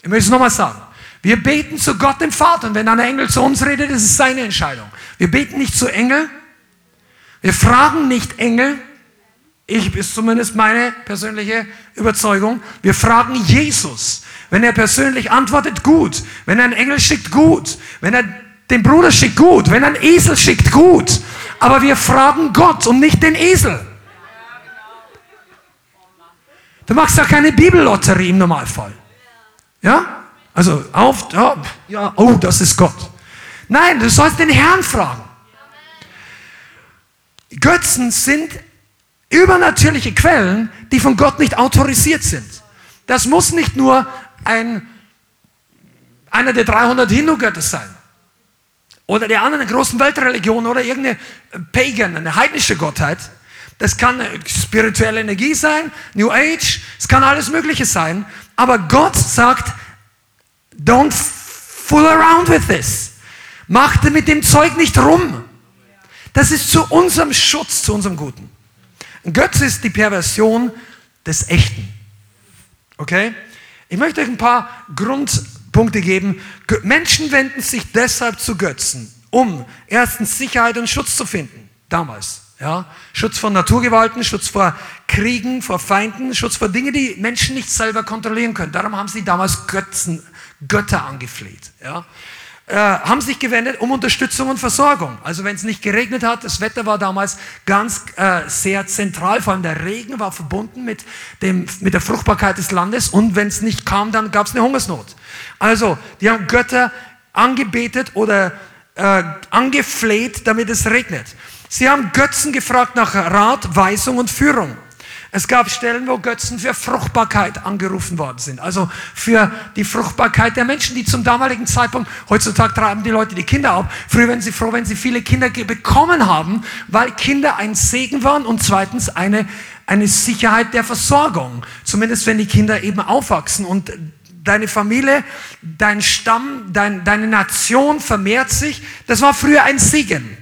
[0.00, 0.80] Ich möchte es nochmal sagen.
[1.22, 2.68] Wir beten zu Gott, dem Vater.
[2.68, 4.88] Und wenn ein Engel zu uns redet, ist es seine Entscheidung.
[5.18, 6.30] Wir beten nicht zu Engel.
[7.42, 8.78] Wir fragen nicht Engel.
[9.66, 12.62] Ich ist zumindest meine persönliche Überzeugung.
[12.82, 14.22] Wir fragen Jesus.
[14.50, 16.22] Wenn er persönlich antwortet, gut.
[16.44, 17.78] Wenn er einen Engel schickt, gut.
[18.00, 18.24] Wenn er
[18.70, 19.70] den Bruder schickt, gut.
[19.70, 21.20] Wenn er einen Esel schickt, gut.
[21.60, 23.80] Aber wir fragen Gott und nicht den Esel.
[26.86, 28.92] Du machst ja keine Bibellotterie im Normalfall.
[29.80, 30.24] Ja?
[30.52, 31.56] Also auf, ja,
[31.88, 33.10] ja, oh, das ist Gott.
[33.68, 35.24] Nein, du sollst den Herrn fragen.
[37.60, 38.50] Götzen sind
[39.34, 42.48] übernatürliche Quellen, die von Gott nicht autorisiert sind.
[43.06, 44.06] Das muss nicht nur
[44.44, 44.86] ein,
[46.30, 47.88] einer der 300 Hindu-Götter sein.
[49.06, 51.18] Oder der anderen großen Weltreligion oder irgendeine
[51.72, 53.18] Pagan, eine heidnische Gottheit.
[53.78, 58.24] Das kann spirituelle Energie sein, New Age, es kann alles Mögliche sein.
[58.56, 59.72] Aber Gott sagt,
[60.82, 63.12] don't fool around with this.
[63.66, 65.44] Macht mit dem Zeug nicht rum.
[66.32, 68.53] Das ist zu unserem Schutz, zu unserem Guten.
[69.24, 70.70] Ein Götz ist die Perversion
[71.24, 71.88] des Echten.
[72.98, 73.34] Okay?
[73.88, 76.40] Ich möchte euch ein paar Grundpunkte geben.
[76.82, 81.68] Menschen wenden sich deshalb zu Götzen, um erstens Sicherheit und Schutz zu finden.
[81.88, 82.42] Damals.
[82.60, 82.86] Ja?
[83.12, 88.02] Schutz vor Naturgewalten, Schutz vor Kriegen, vor Feinden, Schutz vor Dingen, die Menschen nicht selber
[88.02, 88.72] kontrollieren können.
[88.72, 90.22] Darum haben sie damals Götzen,
[90.66, 91.72] Götter angefleht.
[91.82, 92.04] Ja?
[92.66, 95.18] Äh, haben sich gewendet um Unterstützung und Versorgung.
[95.22, 97.36] Also wenn es nicht geregnet hat, das Wetter war damals
[97.66, 101.04] ganz äh, sehr zentral, vor allem der Regen war verbunden mit,
[101.42, 104.62] dem, mit der Fruchtbarkeit des Landes und wenn es nicht kam, dann gab es eine
[104.62, 105.14] Hungersnot.
[105.58, 106.90] Also die haben Götter
[107.34, 108.52] angebetet oder
[108.94, 111.26] äh, angefleht, damit es regnet.
[111.68, 114.74] Sie haben Götzen gefragt nach Rat, Weisung und Führung.
[115.36, 118.60] Es gab Stellen, wo Götzen für Fruchtbarkeit angerufen worden sind.
[118.60, 123.42] Also für die Fruchtbarkeit der Menschen, die zum damaligen Zeitpunkt, heutzutage treiben die Leute die
[123.42, 123.92] Kinder ab.
[124.08, 128.46] Früher waren sie froh, wenn sie viele Kinder bekommen haben, weil Kinder ein Segen waren
[128.46, 129.48] und zweitens eine,
[129.86, 131.66] eine Sicherheit der Versorgung.
[131.82, 133.90] Zumindest wenn die Kinder eben aufwachsen und
[134.44, 135.24] deine Familie,
[135.62, 138.82] dein Stamm, dein, deine Nation vermehrt sich.
[139.08, 140.38] Das war früher ein Segen.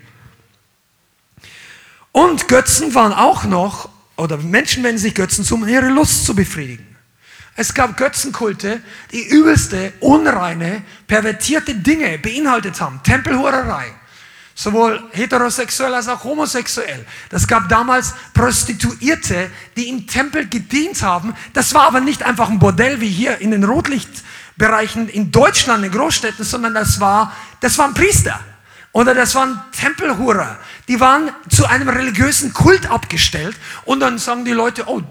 [2.12, 6.34] Und Götzen waren auch noch oder Menschen wenden sich Götzen zu, um ihre Lust zu
[6.34, 6.92] befriedigen.
[7.54, 13.00] Es gab Götzenkulte, die übelste, unreine, pervertierte Dinge beinhaltet haben.
[13.02, 13.92] Tempelhurerei.
[14.54, 17.04] Sowohl heterosexuell als auch homosexuell.
[17.30, 21.34] Das gab damals Prostituierte, die im Tempel gedient haben.
[21.52, 25.92] Das war aber nicht einfach ein Bordell wie hier in den Rotlichtbereichen in Deutschland, in
[25.92, 28.40] Großstädten, sondern das war, das waren Priester.
[28.93, 30.59] Oder das waren Tempelhurer.
[30.86, 35.03] Die waren zu einem religiösen Kult abgestellt und dann sagen die Leute, oh,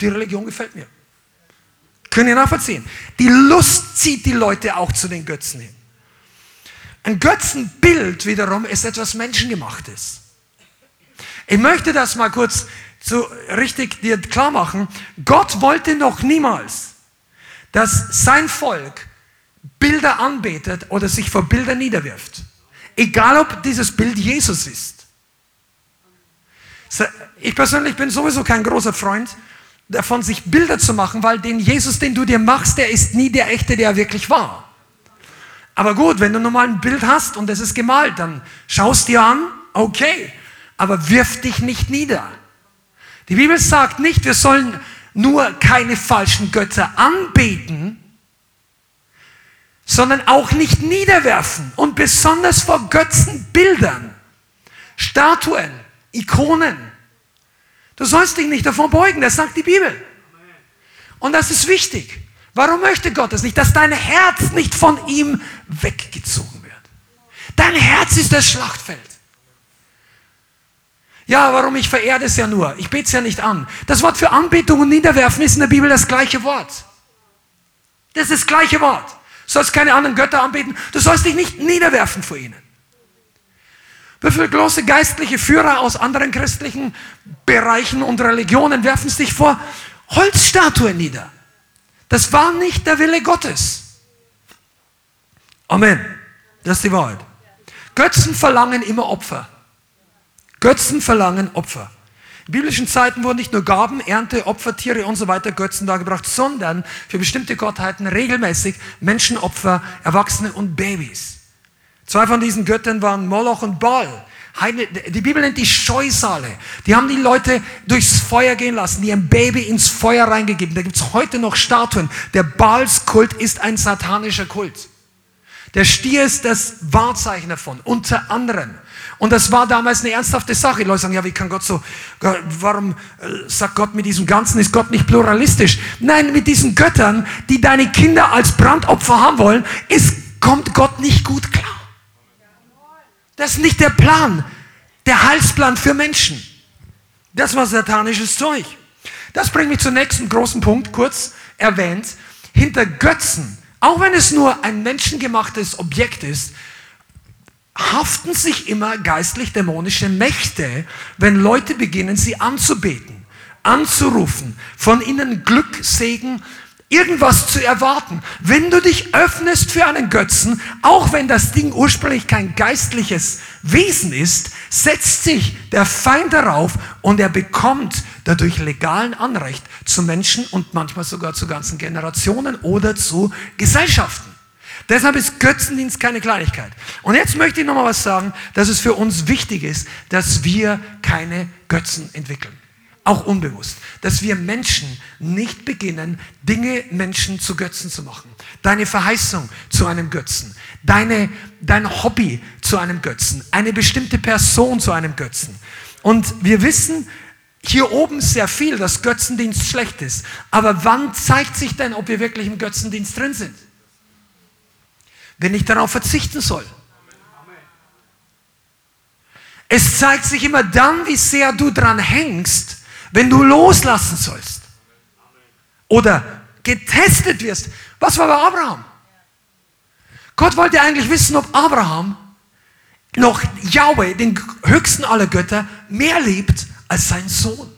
[0.00, 0.86] die Religion gefällt mir.
[2.10, 2.84] Können ihr nachvollziehen?
[3.18, 5.74] Die Lust zieht die Leute auch zu den Götzen hin.
[7.02, 10.22] Ein Götzenbild wiederum ist etwas Menschengemachtes.
[11.46, 12.66] Ich möchte das mal kurz
[13.00, 13.20] so
[13.54, 14.88] richtig dir klar machen.
[15.24, 16.94] Gott wollte noch niemals,
[17.70, 19.06] dass sein Volk
[19.78, 22.45] Bilder anbetet oder sich vor Bildern niederwirft.
[22.96, 25.06] Egal ob dieses Bild Jesus ist.
[27.40, 29.28] Ich persönlich bin sowieso kein großer Freund
[29.88, 33.30] davon, sich Bilder zu machen, weil den Jesus, den du dir machst, der ist nie
[33.30, 34.68] der echte, der wirklich war.
[35.74, 39.08] Aber gut, wenn du nun mal ein Bild hast und es ist gemalt, dann schaust
[39.08, 40.32] dir an, okay,
[40.78, 42.26] aber wirf dich nicht nieder.
[43.28, 44.80] Die Bibel sagt nicht, wir sollen
[45.12, 48.02] nur keine falschen Götter anbeten,
[49.86, 54.14] sondern auch nicht niederwerfen und besonders vor Götzenbildern,
[54.96, 55.70] Statuen,
[56.12, 56.76] Ikonen.
[57.94, 60.04] Du sollst dich nicht davon beugen, das sagt die Bibel.
[61.20, 62.20] Und das ist wichtig.
[62.52, 63.56] Warum möchte Gott das nicht?
[63.56, 66.74] Dass dein Herz nicht von ihm weggezogen wird.
[67.54, 68.98] Dein Herz ist das Schlachtfeld.
[71.26, 72.74] Ja, warum ich verehre es ja nur.
[72.78, 73.68] Ich bete es ja nicht an.
[73.86, 76.84] Das Wort für Anbetung und Niederwerfen ist in der Bibel das gleiche Wort.
[78.14, 79.15] Das ist das gleiche Wort.
[79.46, 80.76] Du sollst keine anderen Götter anbeten.
[80.92, 82.60] Du sollst dich nicht niederwerfen vor ihnen.
[84.20, 86.94] Wie viele große geistliche Führer aus anderen christlichen
[87.44, 89.60] Bereichen und Religionen werfen sich vor
[90.08, 91.30] Holzstatuen nieder?
[92.08, 94.00] Das war nicht der Wille Gottes.
[95.68, 96.04] Amen.
[96.64, 97.18] Das ist die Wahrheit.
[97.94, 99.48] Götzen verlangen immer Opfer.
[100.60, 101.90] Götzen verlangen Opfer.
[102.48, 106.84] In biblischen Zeiten wurden nicht nur Gaben, Ernte, Opfertiere und so weiter Götzen dargebracht, sondern
[107.08, 111.38] für bestimmte Gottheiten regelmäßig Menschenopfer, Erwachsene und Babys.
[112.06, 114.24] Zwei von diesen Göttern waren Moloch und Baal.
[115.08, 116.48] Die Bibel nennt die Scheusale.
[116.86, 120.74] Die haben die Leute durchs Feuer gehen lassen, die ein Baby ins Feuer reingegeben.
[120.74, 122.08] Da gibt es heute noch Statuen.
[122.32, 124.88] Der Baalskult ist ein satanischer Kult.
[125.74, 128.70] Der Stier ist das Wahrzeichen davon, unter anderem.
[129.18, 130.82] Und das war damals eine ernsthafte Sache.
[130.82, 131.82] Die Leute sagen, ja, wie kann Gott so,
[132.60, 135.78] warum äh, sagt Gott mit diesem Ganzen, ist Gott nicht pluralistisch?
[136.00, 141.24] Nein, mit diesen Göttern, die deine Kinder als Brandopfer haben wollen, ist, kommt Gott nicht
[141.24, 141.64] gut klar.
[143.36, 144.44] Das ist nicht der Plan,
[145.06, 146.42] der Heilsplan für Menschen.
[147.32, 148.64] Das war satanisches Zeug.
[149.32, 152.06] Das bringt mich zum nächsten großen Punkt, kurz erwähnt.
[152.54, 156.54] Hinter Götzen, auch wenn es nur ein menschengemachtes Objekt ist,
[157.76, 160.86] haften sich immer geistlich-dämonische Mächte,
[161.18, 163.26] wenn Leute beginnen, sie anzubeten,
[163.62, 166.42] anzurufen, von ihnen Glück, Segen,
[166.88, 168.22] irgendwas zu erwarten.
[168.40, 174.12] Wenn du dich öffnest für einen Götzen, auch wenn das Ding ursprünglich kein geistliches Wesen
[174.12, 180.74] ist, setzt sich der Feind darauf und er bekommt dadurch legalen Anrecht zu Menschen und
[180.74, 184.35] manchmal sogar zu ganzen Generationen oder zu Gesellschaften.
[184.88, 186.70] Deshalb ist Götzendienst keine Kleinigkeit.
[187.02, 190.44] Und jetzt möchte ich noch mal was sagen, dass es für uns wichtig ist, dass
[190.44, 192.56] wir keine Götzen entwickeln.
[193.02, 193.76] Auch unbewusst.
[194.00, 198.30] Dass wir Menschen nicht beginnen, Dinge Menschen zu Götzen zu machen.
[198.62, 200.54] Deine Verheißung zu einem Götzen.
[200.82, 201.28] Deine,
[201.60, 203.44] dein Hobby zu einem Götzen.
[203.52, 205.54] Eine bestimmte Person zu einem Götzen.
[206.02, 207.08] Und wir wissen,
[207.64, 210.24] hier oben sehr viel, dass Götzendienst schlecht ist.
[210.50, 213.54] Aber wann zeigt sich denn, ob wir wirklich im Götzendienst drin sind?
[215.38, 216.64] Wenn ich darauf verzichten soll.
[219.68, 222.78] Es zeigt sich immer dann, wie sehr du dran hängst,
[223.10, 224.62] wenn du loslassen sollst.
[225.88, 227.68] Oder getestet wirst.
[227.98, 228.84] Was war bei Abraham?
[230.36, 232.16] Gott wollte eigentlich wissen, ob Abraham
[233.16, 237.72] noch Yahweh, den höchsten aller Götter, mehr liebt als sein Sohn,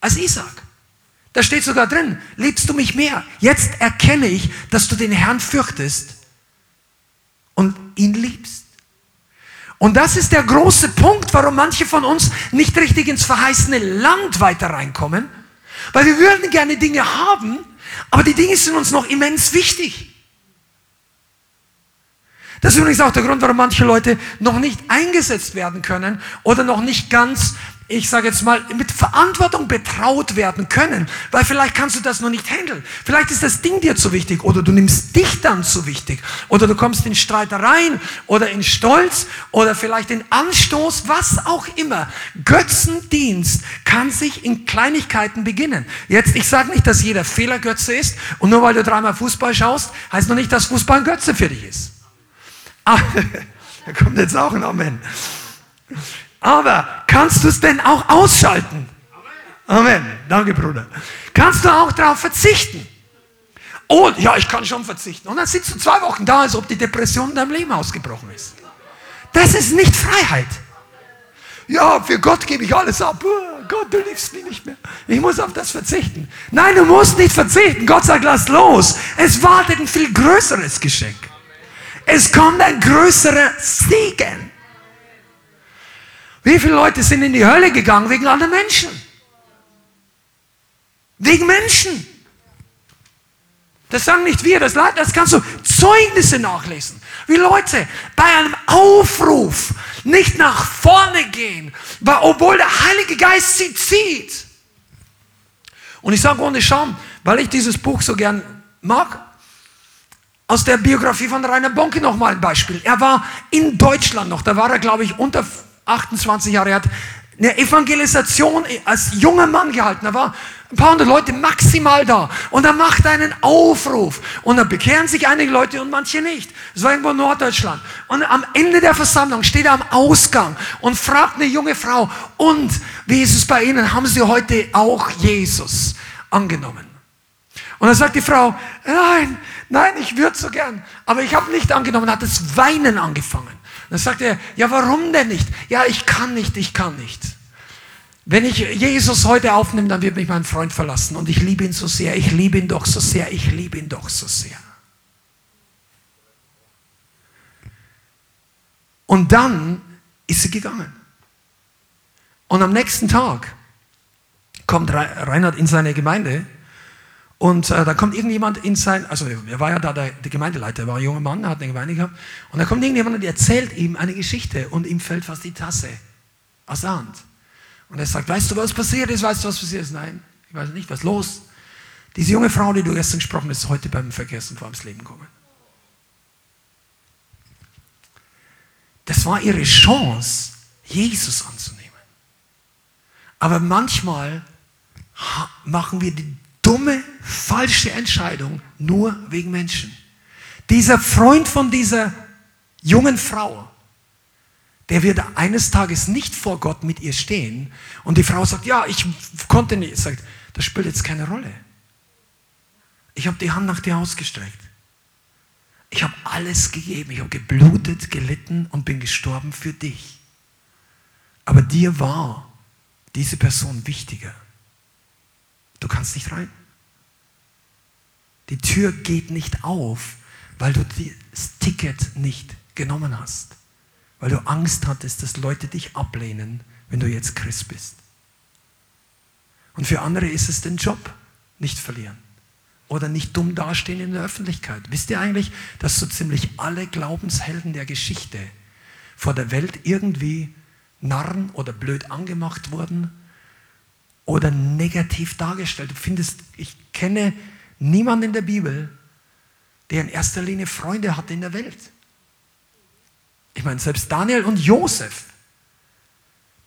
[0.00, 0.62] als Isaac.
[1.32, 3.24] Da steht sogar drin, liebst du mich mehr?
[3.38, 6.17] Jetzt erkenne ich, dass du den Herrn fürchtest
[7.58, 8.66] und ihn liebst.
[9.78, 14.38] Und das ist der große Punkt, warum manche von uns nicht richtig ins verheißene Land
[14.38, 15.28] weiter reinkommen,
[15.92, 17.58] weil wir würden gerne Dinge haben,
[18.12, 20.14] aber die Dinge sind uns noch immens wichtig.
[22.60, 26.62] Das ist übrigens auch der Grund, warum manche Leute noch nicht eingesetzt werden können oder
[26.62, 27.54] noch nicht ganz,
[27.90, 32.28] ich sage jetzt mal, mit Verantwortung betraut werden können, weil vielleicht kannst du das noch
[32.28, 32.84] nicht handeln.
[33.04, 36.66] Vielleicht ist das Ding dir zu wichtig oder du nimmst dich dann zu wichtig oder
[36.66, 42.12] du kommst in Streitereien oder in Stolz oder vielleicht in Anstoß, was auch immer.
[42.44, 45.86] Götzendienst kann sich in Kleinigkeiten beginnen.
[46.08, 49.54] Jetzt, ich sage nicht, dass jeder Fehler Götze ist und nur weil du dreimal Fußball
[49.54, 51.92] schaust, heißt noch nicht, dass Fußball ein Götze für dich ist.
[52.84, 52.98] Ah,
[53.86, 55.00] da kommt jetzt auch ein Amen.
[56.48, 58.88] Aber kannst du es denn auch ausschalten?
[59.66, 60.02] Amen.
[60.30, 60.86] Danke, Bruder.
[61.34, 62.88] Kannst du auch darauf verzichten?
[63.86, 65.28] Oh, ja, ich kann schon verzichten.
[65.28, 68.30] Und dann sitzt du zwei Wochen da, als ob die Depression in deinem Leben ausgebrochen
[68.34, 68.54] ist.
[69.34, 70.46] Das ist nicht Freiheit.
[71.66, 73.22] Ja, für Gott gebe ich alles ab.
[73.22, 74.76] Oh, Gott, du liebst mich nicht mehr.
[75.06, 76.30] Ich muss auf das verzichten.
[76.50, 77.84] Nein, du musst nicht verzichten.
[77.84, 78.96] Gott sagt, lass los.
[79.18, 81.18] Es wartet ein viel größeres Geschenk.
[82.06, 84.47] Es kommt ein größerer Segen.
[86.48, 88.88] Wie viele Leute sind in die Hölle gegangen wegen anderen Menschen?
[91.18, 92.06] Wegen Menschen.
[93.90, 97.02] Das sagen nicht wir, das, das kannst du Zeugnisse nachlesen.
[97.26, 97.86] Wie Leute
[98.16, 99.74] bei einem Aufruf
[100.04, 101.70] nicht nach vorne gehen,
[102.02, 104.46] obwohl der Heilige Geist sie zieht.
[106.00, 108.42] Und ich sage ohne Scham, weil ich dieses Buch so gern
[108.80, 109.20] mag,
[110.46, 112.80] aus der Biografie von Rainer Bonke nochmal ein Beispiel.
[112.84, 115.44] Er war in Deutschland noch, da war er, glaube ich, unter
[115.88, 116.70] 28 Jahre.
[116.70, 116.84] Er hat
[117.38, 120.04] eine Evangelisation als junger Mann gehalten.
[120.04, 120.34] Da war
[120.70, 122.28] ein paar hundert Leute maximal da.
[122.50, 124.20] Und er macht einen Aufruf.
[124.42, 126.50] Und da bekehren sich einige Leute und manche nicht.
[126.74, 127.80] Das war irgendwo in Norddeutschland.
[128.08, 132.70] Und am Ende der Versammlung steht er am Ausgang und fragt eine junge Frau, und
[133.06, 133.92] wie ist es bei Ihnen?
[133.92, 135.94] Haben Sie heute auch Jesus
[136.30, 136.86] angenommen?
[137.78, 140.82] Und dann sagt die Frau, nein, nein, ich würde so gern.
[141.06, 143.57] Aber ich habe nicht angenommen, hat das Weinen angefangen.
[143.90, 145.48] Dann sagt er, ja, warum denn nicht?
[145.68, 147.20] Ja, ich kann nicht, ich kann nicht.
[148.24, 151.16] Wenn ich Jesus heute aufnehme, dann wird mich mein Freund verlassen.
[151.16, 153.88] Und ich liebe ihn so sehr, ich liebe ihn doch so sehr, ich liebe ihn
[153.88, 154.58] doch so sehr.
[159.06, 159.80] Und dann
[160.26, 160.92] ist sie gegangen.
[162.48, 163.54] Und am nächsten Tag
[164.66, 166.44] kommt Reinhard in seine Gemeinde
[167.38, 170.82] und äh, da kommt irgendjemand in sein, also er war ja da der, der Gemeindeleiter,
[170.82, 172.18] er war ein junger Mann, hat eine Gemeinde gehabt.
[172.50, 175.88] Und da kommt irgendjemand und erzählt ihm eine Geschichte und ihm fällt fast die Tasse
[176.66, 177.16] aus der Hand.
[177.90, 179.22] Und er sagt, weißt du, was passiert ist?
[179.22, 179.92] Weißt du, was passiert ist?
[179.92, 181.42] Nein, ich weiß nicht, was ist los?
[182.16, 185.26] Diese junge Frau, die du gestern gesprochen hast, ist heute beim Verkehrsunfall ums Leben gekommen.
[189.04, 191.88] Das war ihre Chance, Jesus anzunehmen.
[193.38, 194.44] Aber manchmal
[195.64, 199.96] machen wir die dumme, falsche Entscheidung nur wegen Menschen.
[200.70, 202.12] Dieser Freund von dieser
[202.82, 203.70] jungen Frau,
[204.88, 207.72] der wird eines Tages nicht vor Gott mit ihr stehen
[208.04, 209.04] und die Frau sagt, ja, ich
[209.48, 209.96] konnte nicht.
[209.96, 210.22] Sagt,
[210.54, 211.52] das spielt jetzt keine Rolle.
[213.14, 214.68] Ich habe die Hand nach dir ausgestreckt.
[215.90, 217.10] Ich habe alles gegeben.
[217.10, 220.18] Ich habe geblutet, gelitten und bin gestorben für dich.
[221.44, 222.52] Aber dir war
[223.14, 224.34] diese Person wichtiger.
[225.80, 226.50] Du kannst nicht rein.
[228.48, 230.16] Die Tür geht nicht auf,
[230.58, 230.84] weil du
[231.30, 233.56] das Ticket nicht genommen hast.
[234.20, 237.96] Weil du Angst hattest, dass Leute dich ablehnen, wenn du jetzt Christ bist.
[239.74, 240.98] Und für andere ist es den Job
[241.58, 242.18] nicht verlieren
[242.88, 244.82] oder nicht dumm dastehen in der Öffentlichkeit.
[244.90, 248.38] Wisst ihr eigentlich, dass so ziemlich alle Glaubenshelden der Geschichte
[249.14, 250.54] vor der Welt irgendwie
[251.00, 253.12] Narren oder blöd angemacht wurden
[254.28, 255.90] oder negativ dargestellt?
[255.90, 257.32] Du findest, ich kenne
[257.78, 258.90] Niemand in der Bibel,
[259.90, 261.78] der in erster Linie Freunde hatte in der Welt.
[263.54, 265.24] Ich meine, selbst Daniel und Josef,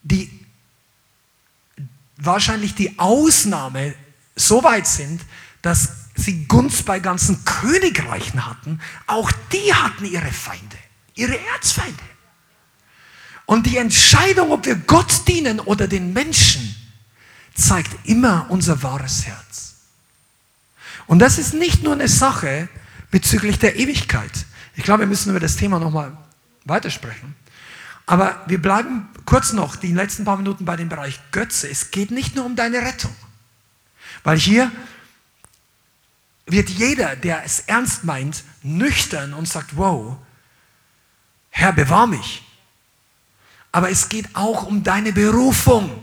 [0.02, 0.46] die
[2.16, 3.94] wahrscheinlich die Ausnahme
[4.36, 5.20] so weit sind,
[5.60, 10.76] dass sie Gunst bei ganzen Königreichen hatten, auch die hatten ihre Feinde,
[11.14, 12.02] ihre Erzfeinde.
[13.44, 16.74] Und die Entscheidung, ob wir Gott dienen oder den Menschen,
[17.54, 19.74] zeigt immer unser wahres Herz.
[21.06, 22.68] Und das ist nicht nur eine Sache
[23.10, 24.46] bezüglich der Ewigkeit.
[24.74, 26.16] Ich glaube, wir müssen über das Thema nochmal
[26.64, 27.34] weitersprechen.
[28.06, 31.68] Aber wir bleiben kurz noch die letzten paar Minuten bei dem Bereich Götze.
[31.68, 33.14] Es geht nicht nur um deine Rettung.
[34.24, 34.70] Weil hier
[36.46, 40.16] wird jeder, der es ernst meint, nüchtern und sagt, wow,
[41.50, 42.42] Herr, bewahr mich.
[43.70, 46.02] Aber es geht auch um deine Berufung.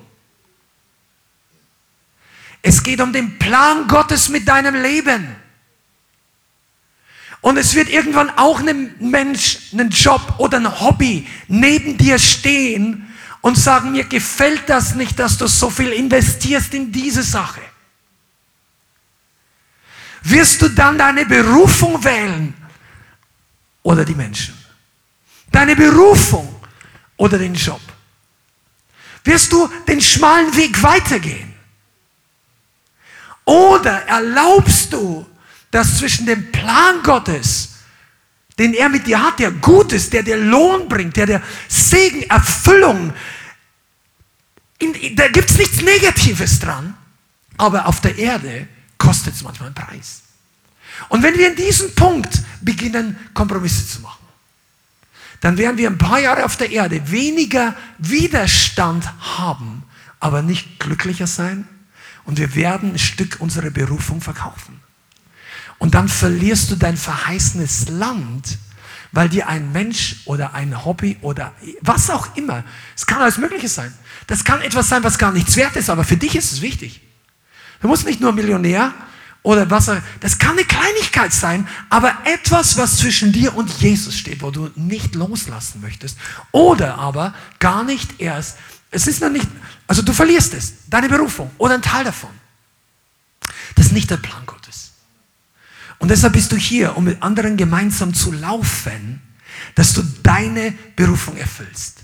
[2.61, 5.35] Es geht um den Plan Gottes mit deinem Leben.
[7.41, 13.07] Und es wird irgendwann auch ein Mensch, einen Job oder ein Hobby neben dir stehen
[13.41, 17.61] und sagen, mir gefällt das nicht, dass du so viel investierst in diese Sache.
[20.23, 22.53] Wirst du dann deine Berufung wählen
[23.83, 24.53] oder die Menschen?
[25.49, 26.61] Deine Berufung
[27.15, 27.81] oder den Job?
[29.23, 31.53] Wirst du den schmalen Weg weitergehen?
[33.49, 35.25] Oder erlaubst du,
[35.71, 37.69] dass zwischen dem Plan Gottes,
[38.59, 42.29] den er mit dir hat, der gut ist, der dir Lohn bringt, der dir Segen,
[42.29, 43.11] Erfüllung,
[44.77, 46.95] in, da gibt es nichts Negatives dran,
[47.57, 48.67] aber auf der Erde
[48.99, 50.21] kostet es manchmal einen Preis.
[51.07, 54.27] Und wenn wir in diesem Punkt beginnen, Kompromisse zu machen,
[55.41, 59.85] dann werden wir ein paar Jahre auf der Erde weniger Widerstand haben,
[60.19, 61.67] aber nicht glücklicher sein.
[62.25, 64.79] Und wir werden ein Stück unserer Berufung verkaufen.
[65.77, 68.57] Und dann verlierst du dein verheißenes Land,
[69.11, 72.63] weil dir ein Mensch oder ein Hobby oder was auch immer,
[72.95, 73.93] es kann alles Mögliche sein.
[74.27, 77.01] Das kann etwas sein, was gar nichts wert ist, aber für dich ist es wichtig.
[77.81, 78.93] Du musst nicht nur Millionär
[79.41, 79.89] oder was,
[80.19, 84.69] das kann eine Kleinigkeit sein, aber etwas, was zwischen dir und Jesus steht, wo du
[84.75, 86.17] nicht loslassen möchtest.
[86.51, 88.57] Oder aber gar nicht erst,
[88.91, 89.47] es ist noch nicht,
[89.87, 92.31] also du verlierst es, deine Berufung oder ein Teil davon.
[93.75, 94.91] Das ist nicht der Plan Gottes.
[95.99, 99.21] Und deshalb bist du hier, um mit anderen gemeinsam zu laufen,
[99.75, 101.99] dass du deine Berufung erfüllst.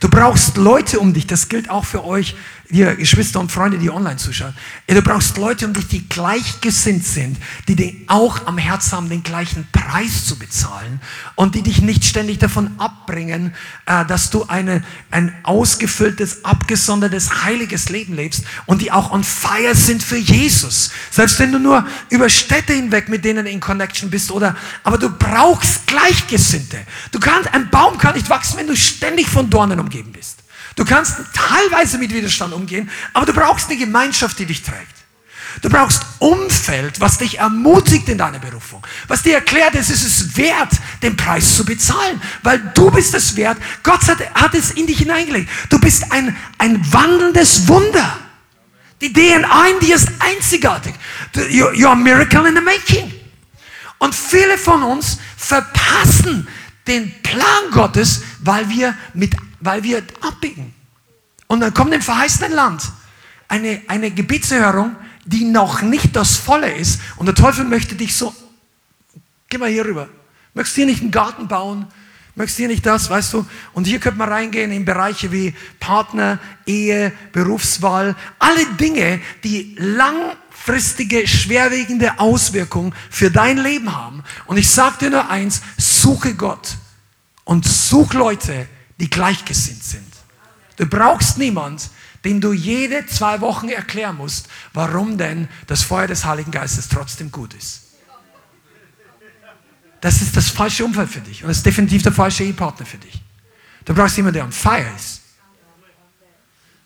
[0.00, 2.36] Du brauchst Leute um dich, das gilt auch für euch,
[2.70, 4.54] ihr Geschwister und Freunde, die online zuschauen.
[4.86, 9.22] Du brauchst Leute um dich, die gleichgesinnt sind, die den auch am Herz haben, den
[9.22, 11.00] gleichen Preis zu bezahlen
[11.34, 13.54] und die dich nicht ständig davon abbringen,
[13.86, 19.74] äh, dass du eine, ein ausgefülltes, abgesondertes, heiliges Leben lebst und die auch on fire
[19.74, 20.90] sind für Jesus.
[21.10, 24.54] Selbst wenn du nur über Städte hinweg mit denen in Connection bist oder,
[24.84, 26.78] aber du brauchst Gleichgesinnte.
[27.12, 30.38] Du kannst, ein Baum kann nicht wachsen, wenn du ständig von Dornen umgeben bist.
[30.78, 34.94] Du kannst teilweise mit Widerstand umgehen, aber du brauchst eine Gemeinschaft, die dich trägt.
[35.60, 40.36] Du brauchst Umfeld, was dich ermutigt in deiner Berufung, was dir erklärt, es ist es
[40.36, 40.70] wert,
[41.02, 43.58] den Preis zu bezahlen, weil du bist es wert.
[43.82, 45.50] Gott hat, hat es in dich hineingelegt.
[45.68, 48.16] Du bist ein, ein wandelndes Wunder.
[49.00, 50.94] Die DNA in dir ist einzigartig.
[51.34, 53.12] You're a miracle in the making.
[53.98, 56.46] Und viele von uns verpassen
[56.86, 60.74] den Plan Gottes, weil wir mit weil wir abbiegen.
[61.46, 62.82] Und dann kommt im verheißenen Land
[63.48, 64.94] eine, eine Gebetserhörung,
[65.24, 67.00] die noch nicht das Volle ist.
[67.16, 68.34] Und der Teufel möchte dich so,
[69.48, 70.08] geh mal hier rüber.
[70.54, 71.86] Möchtest du hier nicht einen Garten bauen?
[72.34, 73.46] Möchtest du hier nicht das, weißt du?
[73.72, 81.26] Und hier könnte man reingehen in Bereiche wie Partner, Ehe, Berufswahl, alle Dinge, die langfristige,
[81.26, 84.22] schwerwiegende Auswirkungen für dein Leben haben.
[84.46, 86.76] Und ich sage dir nur eins, suche Gott
[87.44, 88.68] und such Leute,
[88.98, 90.12] die gleichgesinnt sind.
[90.76, 91.90] Du brauchst niemand,
[92.24, 97.30] den du jede zwei Wochen erklären musst, warum denn das Feuer des Heiligen Geistes trotzdem
[97.30, 97.82] gut ist.
[100.00, 102.98] Das ist das falsche Umfeld für dich und das ist definitiv der falsche Ehepartner für
[102.98, 103.20] dich.
[103.84, 105.22] Du brauchst jemanden, der on fire ist.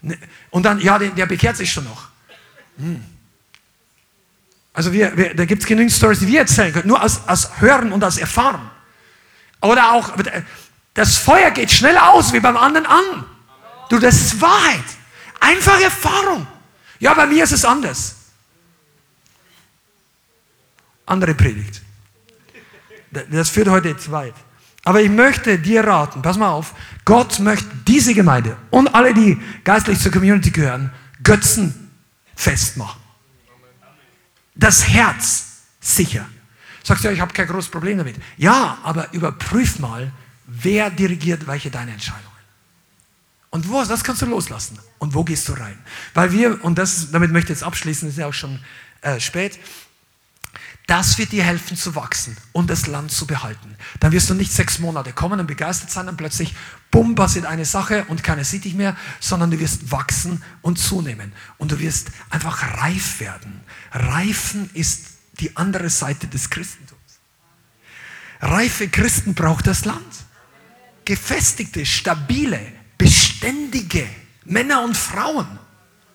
[0.02, 0.18] Ne,
[0.50, 2.08] und dann, ja, der, der bekehrt sich schon noch.
[2.78, 3.04] Hm.
[4.72, 7.60] Also wir, wir, da gibt es genügend Stories, die wir erzählen können, nur aus, aus
[7.60, 8.70] Hören und aus Erfahren.
[9.60, 10.16] Oder auch,
[10.94, 13.24] das Feuer geht schneller aus wie beim anderen an.
[13.88, 14.84] Du, das ist Wahrheit.
[15.40, 16.46] Einfache Erfahrung.
[16.98, 18.16] Ja, bei mir ist es anders.
[21.06, 21.82] Andere Predigt.
[23.10, 24.34] Das führt heute zu weit.
[24.84, 26.74] Aber ich möchte dir raten, pass mal auf,
[27.04, 30.92] Gott möchte diese Gemeinde und alle, die geistlich zur Community gehören,
[31.22, 31.90] Götzen
[32.34, 33.00] festmachen.
[34.54, 36.26] Das Herz sicher.
[36.82, 38.16] Sagst du, ja, ich habe kein großes Problem damit.
[38.36, 40.10] Ja, aber überprüf mal,
[40.54, 42.26] Wer dirigiert welche deine Entscheidungen?
[43.50, 44.78] Und wo, das kannst du loslassen.
[44.98, 45.78] Und wo gehst du rein?
[46.14, 48.60] Weil wir, und das, damit möchte ich jetzt abschließen, ist ja auch schon
[49.00, 49.58] äh, spät,
[50.86, 53.76] das wird dir helfen zu wachsen und das Land zu behalten.
[54.00, 56.54] Dann wirst du nicht sechs Monate kommen und begeistert sein und plötzlich,
[56.90, 61.32] bumm, passiert eine Sache und keiner sieht dich mehr, sondern du wirst wachsen und zunehmen.
[61.56, 63.60] Und du wirst einfach reif werden.
[63.92, 65.06] Reifen ist
[65.40, 67.00] die andere Seite des Christentums.
[68.40, 70.21] Reife Christen braucht das Land.
[71.04, 72.60] Gefestigte, stabile,
[72.98, 74.06] beständige
[74.44, 75.46] Männer und Frauen.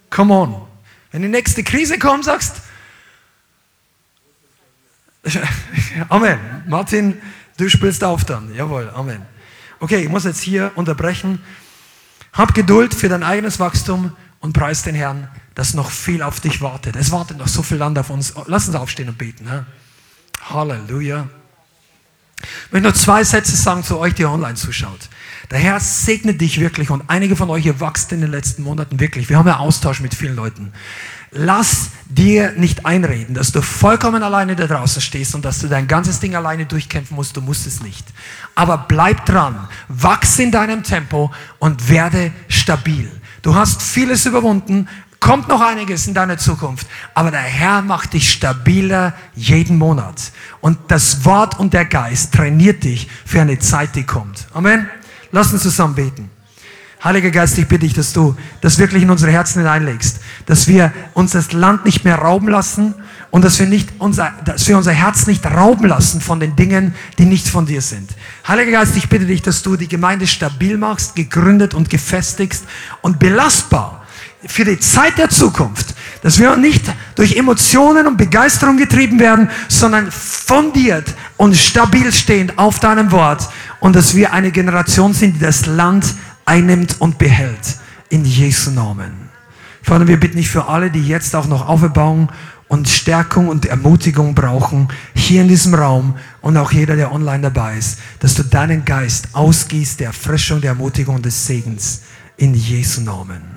[0.09, 0.67] Come on.
[1.11, 2.61] Wenn die nächste Krise kommt, sagst,
[6.09, 6.39] Amen.
[6.67, 7.21] Martin,
[7.57, 8.53] du spielst auf dann.
[8.53, 9.25] Jawohl, Amen.
[9.79, 11.41] Okay, ich muss jetzt hier unterbrechen.
[12.33, 16.61] Hab Geduld für dein eigenes Wachstum und preis den Herrn, dass noch viel auf dich
[16.61, 16.95] wartet.
[16.95, 18.33] Es wartet noch so viel Land auf uns.
[18.45, 19.45] Lass uns aufstehen und beten.
[19.45, 19.65] Ne?
[20.49, 21.27] Halleluja.
[22.41, 25.09] Ich möchte nur zwei Sätze sagen zu euch, die online zuschaut.
[25.49, 28.99] Der Herr segnet dich wirklich und einige von euch, ihr wachst in den letzten Monaten
[28.99, 29.29] wirklich.
[29.29, 30.73] Wir haben ja Austausch mit vielen Leuten.
[31.31, 35.87] Lass dir nicht einreden, dass du vollkommen alleine da draußen stehst und dass du dein
[35.87, 37.35] ganzes Ding alleine durchkämpfen musst.
[37.35, 38.05] Du musst es nicht.
[38.55, 43.09] Aber bleib dran, wachse in deinem Tempo und werde stabil.
[43.41, 44.87] Du hast vieles überwunden,
[45.19, 50.31] kommt noch einiges in deiner Zukunft, aber der Herr macht dich stabiler jeden Monat.
[50.61, 54.47] Und das Wort und der Geist trainiert dich für eine Zeit, die kommt.
[54.53, 54.89] Amen.
[55.31, 56.29] Lass uns zusammen beten.
[57.03, 60.91] Heiliger Geist, ich bitte dich, dass du das wirklich in unsere Herzen hineinlegst, dass wir
[61.13, 62.95] uns das Land nicht mehr rauben lassen
[63.29, 66.95] und dass wir, nicht unser, dass wir unser Herz nicht rauben lassen von den Dingen,
[67.19, 68.09] die nicht von dir sind.
[68.47, 72.65] Heiliger Geist, ich bitte dich, dass du die Gemeinde stabil machst, gegründet und gefestigst
[73.01, 74.06] und belastbar
[74.45, 76.83] für die Zeit der Zukunft, dass wir nicht
[77.15, 83.49] durch Emotionen und Begeisterung getrieben werden, sondern fundiert und stabil stehend auf deinem Wort
[83.79, 86.15] und dass wir eine Generation sind, die das Land
[86.45, 87.77] einnimmt und behält.
[88.09, 89.27] In Jesu Namen.
[89.83, 92.31] Vater, wir bitten dich für alle, die jetzt auch noch Aufbauung
[92.67, 97.77] und Stärkung und Ermutigung brauchen, hier in diesem Raum und auch jeder, der online dabei
[97.77, 102.01] ist, dass du deinen Geist ausgießt, der Erfrischung, der Ermutigung und des Segens
[102.37, 103.56] in Jesu Namen.